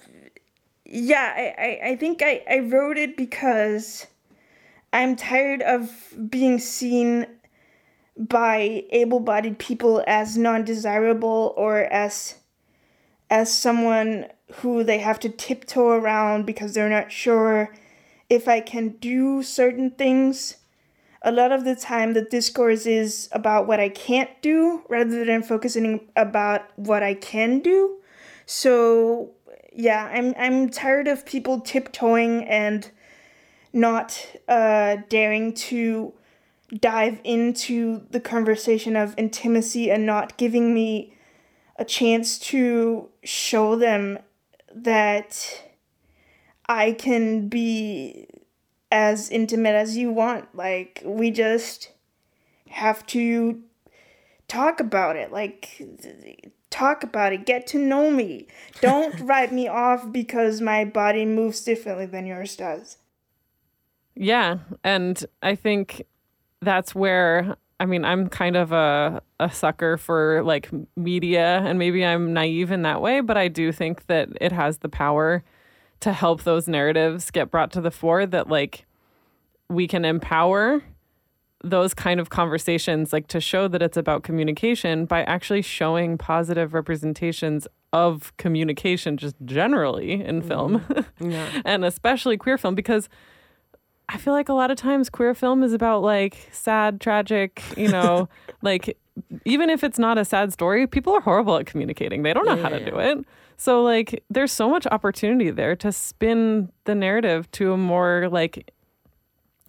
[0.86, 4.08] Yeah i i, I think I, I wrote it because
[4.94, 7.28] i'm tired of being seen
[8.18, 12.36] by able-bodied people as non-desirable or as
[13.30, 14.26] as someone
[14.56, 17.74] who they have to tiptoe around because they're not sure
[18.30, 20.58] if I can do certain things.
[21.24, 25.44] A lot of the time the discourse is about what I can't do rather than
[25.44, 27.98] focusing about what I can do.
[28.46, 29.32] So
[29.74, 32.90] yeah, I'm I'm tired of people tiptoeing and
[33.74, 36.14] not uh, daring to
[36.80, 41.14] dive into the conversation of intimacy and not giving me
[41.78, 44.20] a chance to show them
[44.74, 45.64] that
[46.70, 48.28] I can be
[48.92, 50.56] as intimate as you want.
[50.56, 51.92] Like, we just
[52.70, 53.62] have to
[54.48, 55.32] talk about it.
[55.32, 55.82] Like,
[56.70, 57.46] talk about it.
[57.46, 58.48] Get to know me.
[58.82, 62.98] Don't write me off because my body moves differently than yours does.
[64.16, 66.04] Yeah, and I think
[66.62, 72.04] that's where I mean I'm kind of a a sucker for like media and maybe
[72.04, 75.44] I'm naive in that way, but I do think that it has the power
[76.00, 78.86] to help those narratives get brought to the fore that like
[79.70, 80.84] we can empower
[81.64, 86.74] those kind of conversations like to show that it's about communication by actually showing positive
[86.74, 90.48] representations of communication just generally in mm-hmm.
[90.48, 91.62] film Yeah.
[91.66, 93.10] and especially queer film because
[94.10, 97.90] I feel like a lot of times queer film is about like sad, tragic, you
[97.90, 98.30] know,
[98.62, 98.98] like
[99.46, 102.24] even if it's not a sad story, people are horrible at communicating.
[102.24, 103.26] They don't know how to do it.
[103.58, 108.72] So like there's so much opportunity there to spin the narrative to a more like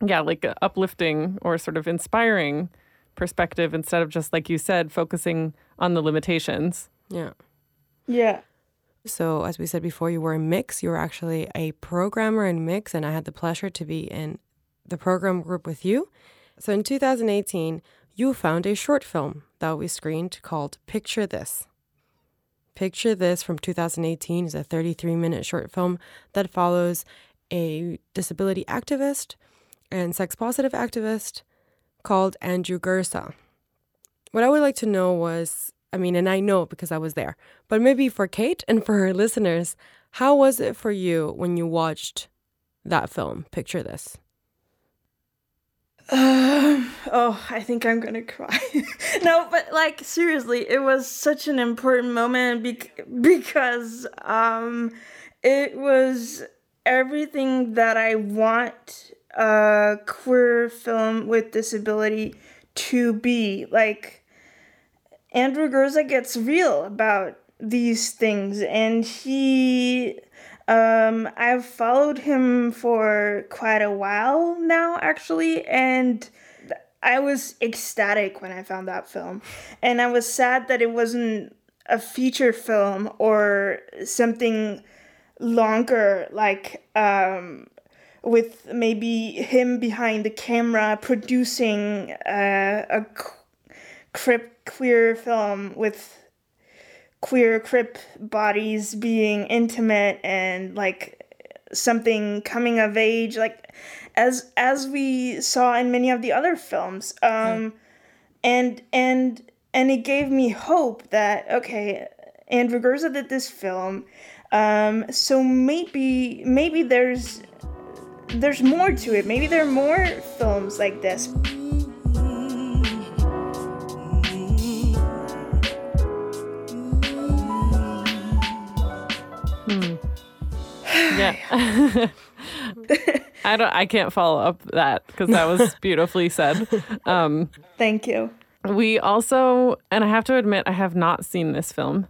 [0.05, 2.69] yeah, like uplifting or sort of inspiring
[3.15, 6.89] perspective instead of just like you said focusing on the limitations.
[7.11, 7.33] Yeah.
[8.07, 8.41] Yeah.
[9.05, 10.83] So, as we said before, you were in Mix.
[10.83, 14.39] You were actually a programmer in Mix, and I had the pleasure to be in
[14.87, 16.09] the program group with you.
[16.59, 17.81] So, in 2018,
[18.15, 21.68] you found a short film that we screened called Picture This.
[22.79, 25.99] Picture This from 2018 is a 33 minute short film
[26.33, 27.05] that follows
[27.53, 29.35] a disability activist
[29.91, 31.43] and sex positive activist
[32.05, 33.35] called Andrew Gurza.
[34.31, 37.15] What I would like to know was I mean, and I know because I was
[37.15, 39.75] there, but maybe for Kate and for her listeners,
[40.13, 42.29] how was it for you when you watched
[42.85, 43.47] that film?
[43.51, 44.19] Picture this.
[46.11, 48.59] Um, oh, I think I'm gonna cry.
[49.23, 54.93] no, but like seriously, it was such an important moment bec- because um,
[55.43, 56.43] it was
[56.87, 62.35] everything that I want a queer film with disability
[62.75, 63.67] to be.
[63.71, 64.25] Like
[65.33, 70.21] Andrew Gurza gets real about these things, and he
[70.69, 76.29] um, I've followed him for quite a while now, actually, and
[77.03, 79.41] I was ecstatic when I found that film.
[79.81, 81.57] And I was sad that it wasn't
[81.87, 84.83] a feature film or something
[85.41, 87.69] longer, like um,
[88.23, 93.07] with maybe him behind the camera producing uh, a
[94.67, 96.28] queer film with
[97.21, 101.15] queer crip bodies being intimate and like
[101.73, 103.75] something coming of age like
[104.17, 107.15] as as we saw in many of the other films.
[107.23, 107.75] Um
[108.45, 109.43] and and
[109.75, 112.07] and it gave me hope that okay
[112.49, 114.05] Andrew Gurza did this film
[114.53, 117.43] um so maybe maybe there's
[118.29, 119.27] there's more to it.
[119.27, 120.07] Maybe there are more
[120.39, 121.29] films like this
[131.19, 131.37] Yeah.
[133.45, 136.69] I don't I can't follow up that because that was beautifully said.
[137.07, 138.31] Um, Thank you.
[138.69, 142.07] we also and I have to admit I have not seen this film.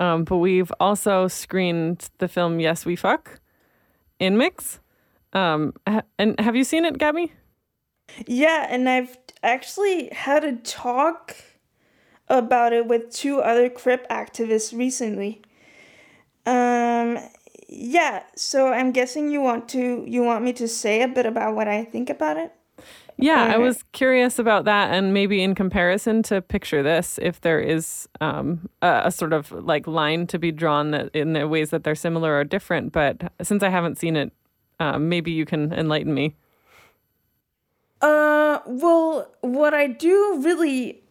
[0.00, 3.40] Um, but we've also screened the film Yes We Fuck
[4.20, 4.78] in Mix.
[5.32, 7.32] Um, ha- and have you seen it, Gabby?
[8.26, 11.36] Yeah, and I've actually had a talk
[12.28, 15.42] about it with two other crip activists recently.
[16.46, 17.18] Um
[17.68, 21.54] yeah, so I'm guessing you want to you want me to say a bit about
[21.54, 22.52] what I think about it?
[23.20, 27.58] Yeah, I was curious about that, and maybe in comparison to picture this, if there
[27.58, 31.70] is um, a, a sort of like line to be drawn that in the ways
[31.70, 32.92] that they're similar or different.
[32.92, 34.32] But since I haven't seen it,
[34.78, 36.36] um, maybe you can enlighten me.
[38.00, 41.02] Uh, well, what I do really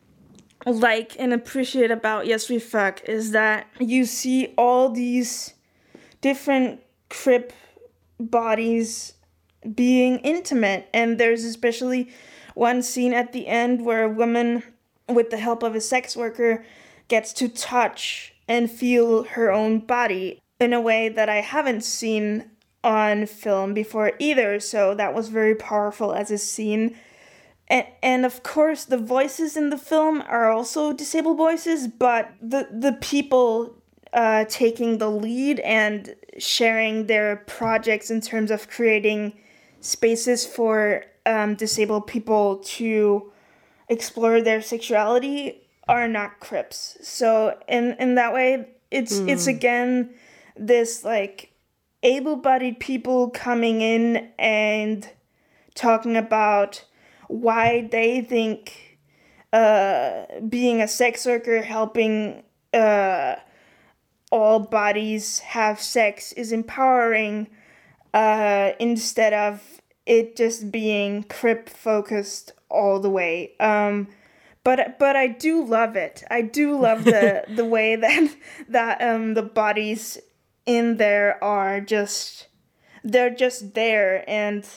[0.66, 5.54] like and appreciate about Yes We Fuck is that you see all these
[6.22, 7.54] different crip
[8.20, 9.14] bodies
[9.76, 12.10] being intimate, and there's especially
[12.56, 14.64] one scene at the end where a woman,
[15.08, 16.66] with the help of a sex worker,
[17.08, 22.50] gets to touch and feel her own body in a way that I haven't seen
[22.84, 24.60] on film before either.
[24.60, 26.96] So that was very powerful as a scene.
[27.68, 32.68] And, and of course, the voices in the film are also disabled voices, but the,
[32.72, 33.77] the people
[34.14, 39.38] uh, taking the lead and sharing their projects in terms of creating
[39.82, 43.32] spaces for um, disabled people to
[43.90, 46.98] explore their sexuality are not crips.
[47.02, 50.14] So in in that way, it's it's again
[50.56, 51.52] this like
[52.04, 55.10] able-bodied people coming in and
[55.76, 56.84] talking about
[57.28, 59.00] why they think
[59.54, 62.44] uh, being a sex worker helping
[62.74, 63.36] uh,
[64.32, 67.48] all bodies have sex is empowering
[68.14, 73.54] uh, instead of it just being crip focused all the way.
[73.60, 74.08] Um,
[74.64, 76.24] but but I do love it.
[76.30, 78.36] I do love the the way that
[78.70, 80.18] that um the bodies
[80.66, 82.48] in there are just
[83.04, 84.68] they're just there and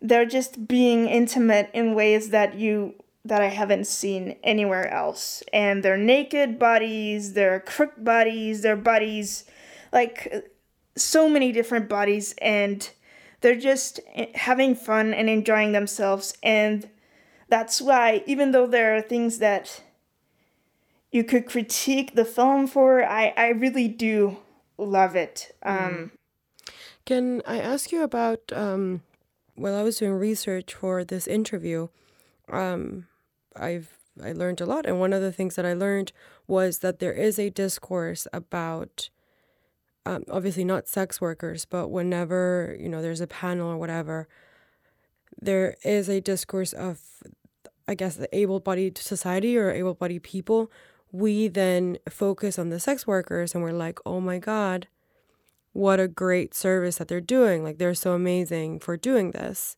[0.00, 2.94] they're just being intimate in ways that you
[3.28, 5.42] that I haven't seen anywhere else.
[5.52, 9.44] And they're naked bodies, they're crook bodies, they're bodies
[9.92, 10.50] like
[10.96, 12.90] so many different bodies and
[13.40, 14.00] they're just
[14.34, 16.90] having fun and enjoying themselves and
[17.48, 19.82] that's why even though there are things that
[21.10, 24.38] you could critique the film for, I I really do
[24.76, 25.54] love it.
[25.62, 26.12] Um,
[27.06, 29.02] Can I ask you about um,
[29.54, 31.88] while I was doing research for this interview,
[32.50, 33.06] um,
[33.56, 36.12] I've I learned a lot, and one of the things that I learned
[36.46, 39.10] was that there is a discourse about,
[40.04, 44.26] um, obviously not sex workers, but whenever you know there's a panel or whatever,
[45.40, 47.00] there is a discourse of,
[47.86, 50.70] I guess, the able-bodied society or able-bodied people.
[51.12, 54.88] We then focus on the sex workers, and we're like, oh my god,
[55.72, 57.62] what a great service that they're doing!
[57.62, 59.76] Like they're so amazing for doing this.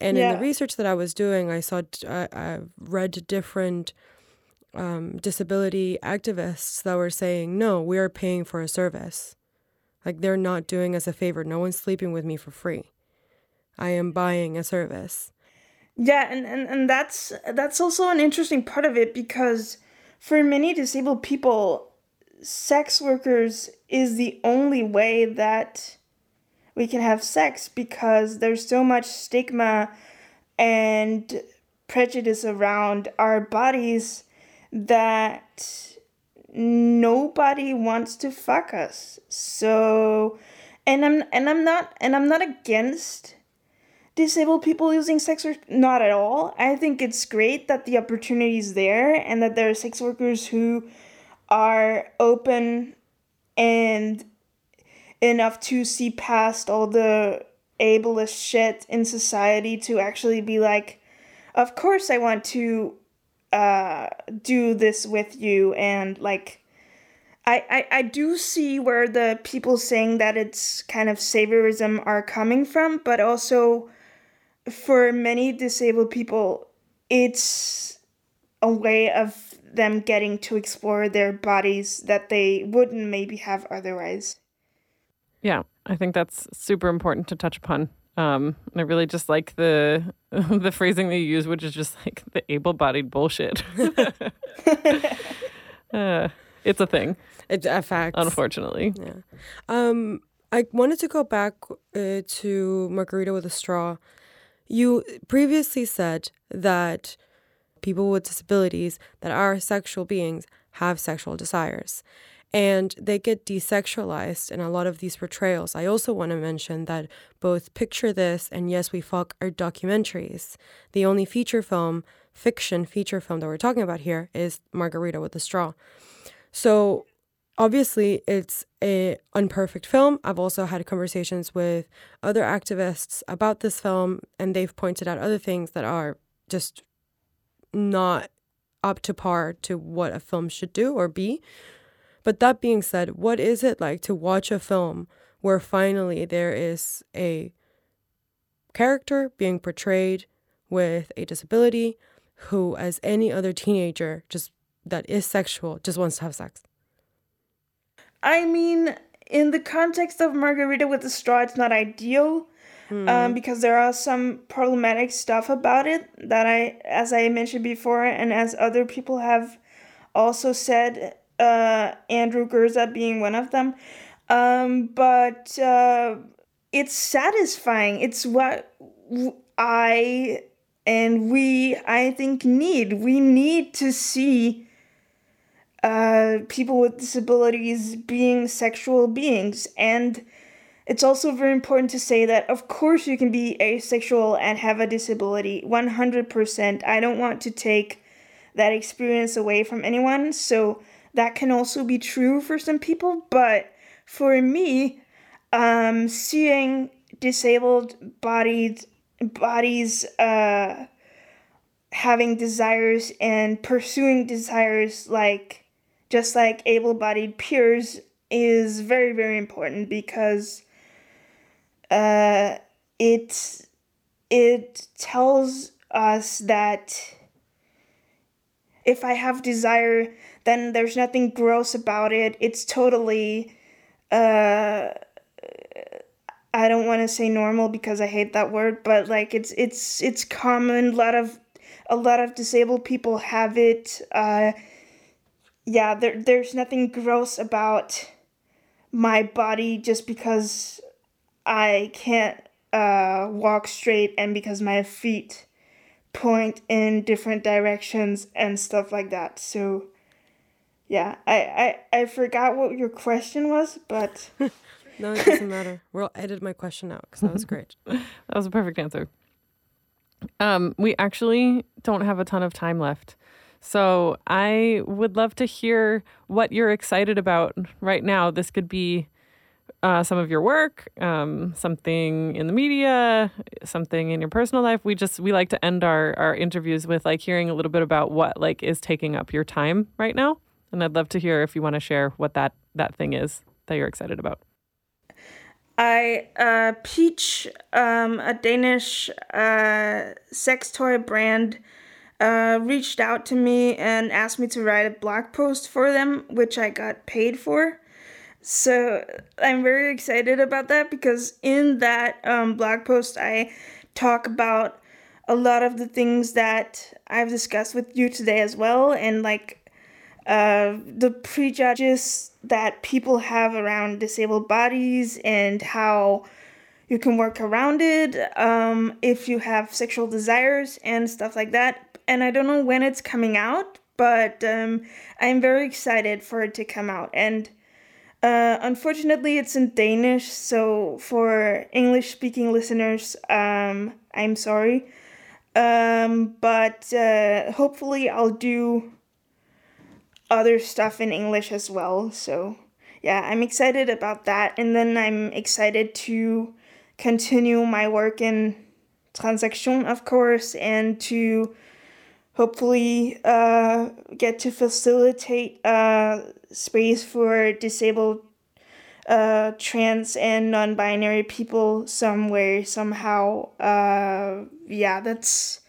[0.00, 3.92] And in the research that I was doing, I saw I, I read different
[4.74, 9.36] um, disability activists that were saying, "No, we are paying for a service.
[10.04, 11.44] Like they're not doing us a favor.
[11.44, 12.92] No one's sleeping with me for free.
[13.78, 15.32] I am buying a service."
[15.96, 19.76] Yeah, and, and, and that's that's also an interesting part of it because
[20.18, 21.92] for many disabled people,
[22.40, 25.98] sex workers is the only way that
[26.74, 29.90] we can have sex because there's so much stigma
[30.58, 31.42] and
[31.88, 34.24] prejudice around our bodies
[34.72, 35.96] that
[36.52, 39.18] nobody wants to fuck us.
[39.28, 40.38] So
[40.86, 43.36] and I'm and I'm not and I'm not against
[44.14, 48.58] disabled people using sex work not at all i think it's great that the opportunity
[48.58, 50.82] is there and that there are sex workers who
[51.48, 52.94] are open
[53.56, 54.24] and
[55.20, 57.44] enough to see past all the
[57.78, 61.00] ableist shit in society to actually be like
[61.54, 62.94] of course i want to
[63.52, 64.06] uh,
[64.42, 66.60] do this with you and like
[67.46, 72.22] I, I, I do see where the people saying that it's kind of saviorism are
[72.22, 73.88] coming from, but also
[74.70, 76.68] for many disabled people,
[77.08, 77.98] it's
[78.62, 84.36] a way of them getting to explore their bodies that they wouldn't maybe have otherwise.
[85.42, 87.88] Yeah, I think that's super important to touch upon.
[88.16, 91.96] Um, and I really just like the the phrasing that you use, which is just
[92.04, 93.62] like the able-bodied bullshit.
[95.94, 96.28] uh,
[96.64, 97.16] it's a thing,
[97.48, 98.16] It's a fact.
[98.18, 98.92] unfortunately.
[98.96, 99.12] Yeah.
[99.68, 100.20] Um,
[100.52, 101.54] I wanted to go back
[101.94, 103.96] uh, to Margarita with a Straw.
[104.68, 107.16] You previously said that
[107.80, 112.02] people with disabilities that are sexual beings have sexual desires
[112.52, 115.74] and they get desexualized in a lot of these portrayals.
[115.74, 120.56] I also want to mention that both Picture This and Yes We Fuck are documentaries.
[120.92, 125.36] The only feature film, fiction feature film that we're talking about here is Margarita with
[125.36, 125.74] a Straw.
[126.50, 127.06] So
[127.58, 131.86] obviously it's a unperfect film i've also had conversations with
[132.22, 136.16] other activists about this film and they've pointed out other things that are
[136.48, 136.82] just
[137.74, 138.30] not
[138.82, 141.40] up to par to what a film should do or be
[142.24, 145.06] but that being said what is it like to watch a film
[145.40, 147.52] where finally there is a
[148.74, 150.26] character being portrayed
[150.68, 151.98] with a disability
[152.48, 154.52] who as any other teenager just
[154.86, 156.62] that is sexual just wants to have sex
[158.22, 158.96] I mean,
[159.26, 162.46] in the context of Margarita with the Straw, it's not ideal.
[163.06, 168.04] Um, because there are some problematic stuff about it that I, as I mentioned before,
[168.04, 169.58] and as other people have
[170.12, 173.74] also said, uh, Andrew Gurza being one of them.
[174.28, 176.16] Um, but uh,
[176.72, 178.00] it's satisfying.
[178.00, 178.76] It's what
[179.58, 180.44] I
[180.86, 182.94] and we, I think, need.
[182.94, 184.66] We need to see
[185.82, 189.68] uh, people with disabilities being sexual beings.
[189.76, 190.24] And
[190.86, 194.80] it's also very important to say that, of course, you can be asexual and have
[194.80, 196.84] a disability 100%.
[196.86, 198.02] I don't want to take
[198.54, 200.32] that experience away from anyone.
[200.32, 200.82] So
[201.14, 203.26] that can also be true for some people.
[203.30, 203.72] But
[204.06, 205.00] for me,
[205.52, 208.84] um, seeing disabled bodied
[209.20, 210.86] bodies uh,
[211.92, 215.64] having desires and pursuing desires like
[216.08, 218.00] just like able-bodied peers
[218.30, 220.62] is very very important because
[221.90, 222.56] uh,
[222.98, 223.66] it
[224.30, 227.16] it tells us that
[228.84, 232.36] if I have desire, then there's nothing gross about it.
[232.40, 233.56] It's totally
[234.10, 234.88] uh
[236.52, 240.02] I don't want to say normal because I hate that word, but like it's it's
[240.02, 240.88] it's common.
[240.88, 241.38] A lot of
[241.88, 244.00] a lot of disabled people have it.
[244.12, 244.52] Uh,
[245.64, 248.10] yeah, there there's nothing gross about
[248.90, 250.80] my body just because
[251.46, 252.40] I can't
[252.72, 255.46] uh, walk straight and because my feet
[256.12, 259.38] point in different directions and stuff like that.
[259.38, 259.84] So
[260.90, 264.30] yeah, I, I, I forgot what your question was, but
[264.98, 265.82] No, it doesn't matter.
[265.92, 267.76] We'll edit my question out because that was great.
[267.86, 268.02] That
[268.34, 269.08] was a perfect answer.
[270.38, 273.16] Um, we actually don't have a ton of time left.
[273.60, 278.30] So I would love to hear what you're excited about right now.
[278.30, 279.08] This could be
[279.82, 283.30] uh, some of your work, um, something in the media,
[283.64, 284.80] something in your personal life.
[284.82, 287.82] We just we like to end our our interviews with like hearing a little bit
[287.82, 290.38] about what like is taking up your time right now.
[290.72, 293.42] And I'd love to hear if you want to share what that that thing is
[293.66, 294.40] that you're excited about.
[295.76, 301.58] I uh, Peach, um, a Danish uh, sex toy brand,
[302.20, 306.24] uh, reached out to me and asked me to write a blog post for them,
[306.28, 307.80] which I got paid for.
[308.42, 309.04] So
[309.42, 313.50] I'm very excited about that because in that um, blog post, I
[313.94, 314.80] talk about
[315.28, 319.59] a lot of the things that I've discussed with you today as well, and like
[320.30, 326.24] the prejudices that people have around disabled bodies and how
[326.88, 331.98] you can work around it um, if you have sexual desires and stuff like that.
[332.08, 334.82] And I don't know when it's coming out, but um,
[335.20, 337.10] I'm very excited for it to come out.
[337.12, 337.48] And
[338.22, 344.86] uh, unfortunately, it's in Danish, so for English speaking listeners, um, I'm sorry.
[345.56, 348.92] Um, but uh, hopefully, I'll do
[350.30, 352.10] other stuff in English as well.
[352.10, 352.56] So,
[353.02, 354.54] yeah, I'm excited about that.
[354.58, 356.54] And then I'm excited to
[356.98, 358.56] continue my work in
[359.12, 361.54] transaction, of course, and to
[362.34, 366.20] hopefully uh, get to facilitate uh,
[366.50, 368.22] space for disabled
[369.08, 375.59] uh, trans and non-binary people somewhere somehow uh, yeah that's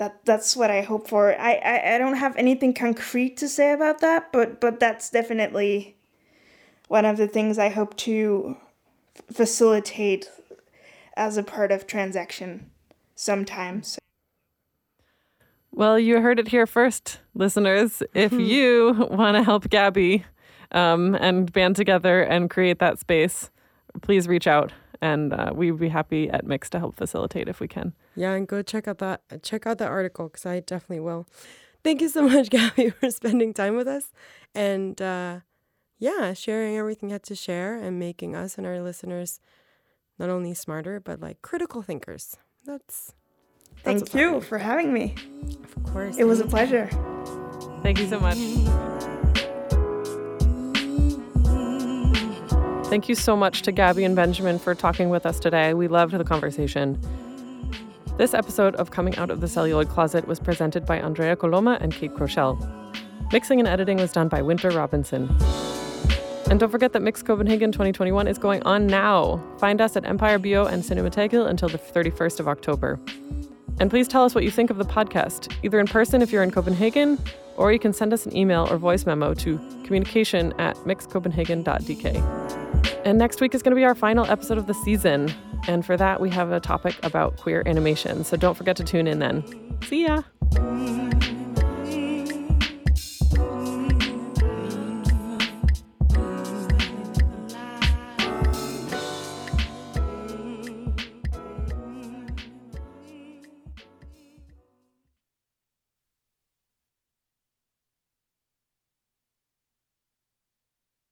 [0.00, 1.38] that that's what i hope for.
[1.38, 5.96] I, I i don't have anything concrete to say about that but but that's definitely
[6.88, 8.56] one of the things i hope to
[9.14, 10.28] f- facilitate
[11.16, 12.70] as a part of transaction
[13.14, 13.98] sometimes.
[15.72, 18.02] Well, you heard it here first, listeners.
[18.14, 20.24] If you want to help Gabby
[20.72, 23.50] um, and band together and create that space,
[24.00, 27.68] please reach out, and uh, we'd be happy at Mix to help facilitate if we
[27.68, 27.92] can.
[28.16, 31.26] Yeah, and go check out that check out that article because I definitely will.
[31.82, 34.12] Thank you so much, Gabby, for spending time with us,
[34.54, 35.40] and uh,
[35.98, 39.40] yeah, sharing everything you had to share and making us and our listeners
[40.18, 42.36] not only smarter but like critical thinkers.
[42.64, 43.14] That's
[43.78, 45.14] thank what's you for having me
[45.64, 46.90] of course it was a pleasure
[47.82, 49.16] Thank you so much.
[52.90, 55.74] Thank you so much to Gabby and Benjamin for talking with us today.
[55.74, 56.98] We loved the conversation.
[58.18, 61.94] This episode of Coming Out of the Celluloid Closet was presented by Andrea Coloma and
[61.94, 62.58] Kate Crochelle.
[63.32, 65.28] Mixing and editing was done by Winter Robinson.
[66.50, 69.40] And don't forget that Mix Copenhagen 2021 is going on now.
[69.60, 72.98] Find us at Empire Bio and Cinemateket until the 31st of October.
[73.80, 76.42] And please tell us what you think of the podcast, either in person if you're
[76.42, 77.18] in Copenhagen,
[77.56, 83.04] or you can send us an email or voice memo to communication at mixcopenhagen.dk.
[83.04, 85.32] And next week is going to be our final episode of the season.
[85.66, 88.24] And for that, we have a topic about queer animation.
[88.24, 89.42] So don't forget to tune in then.
[89.82, 90.22] See ya!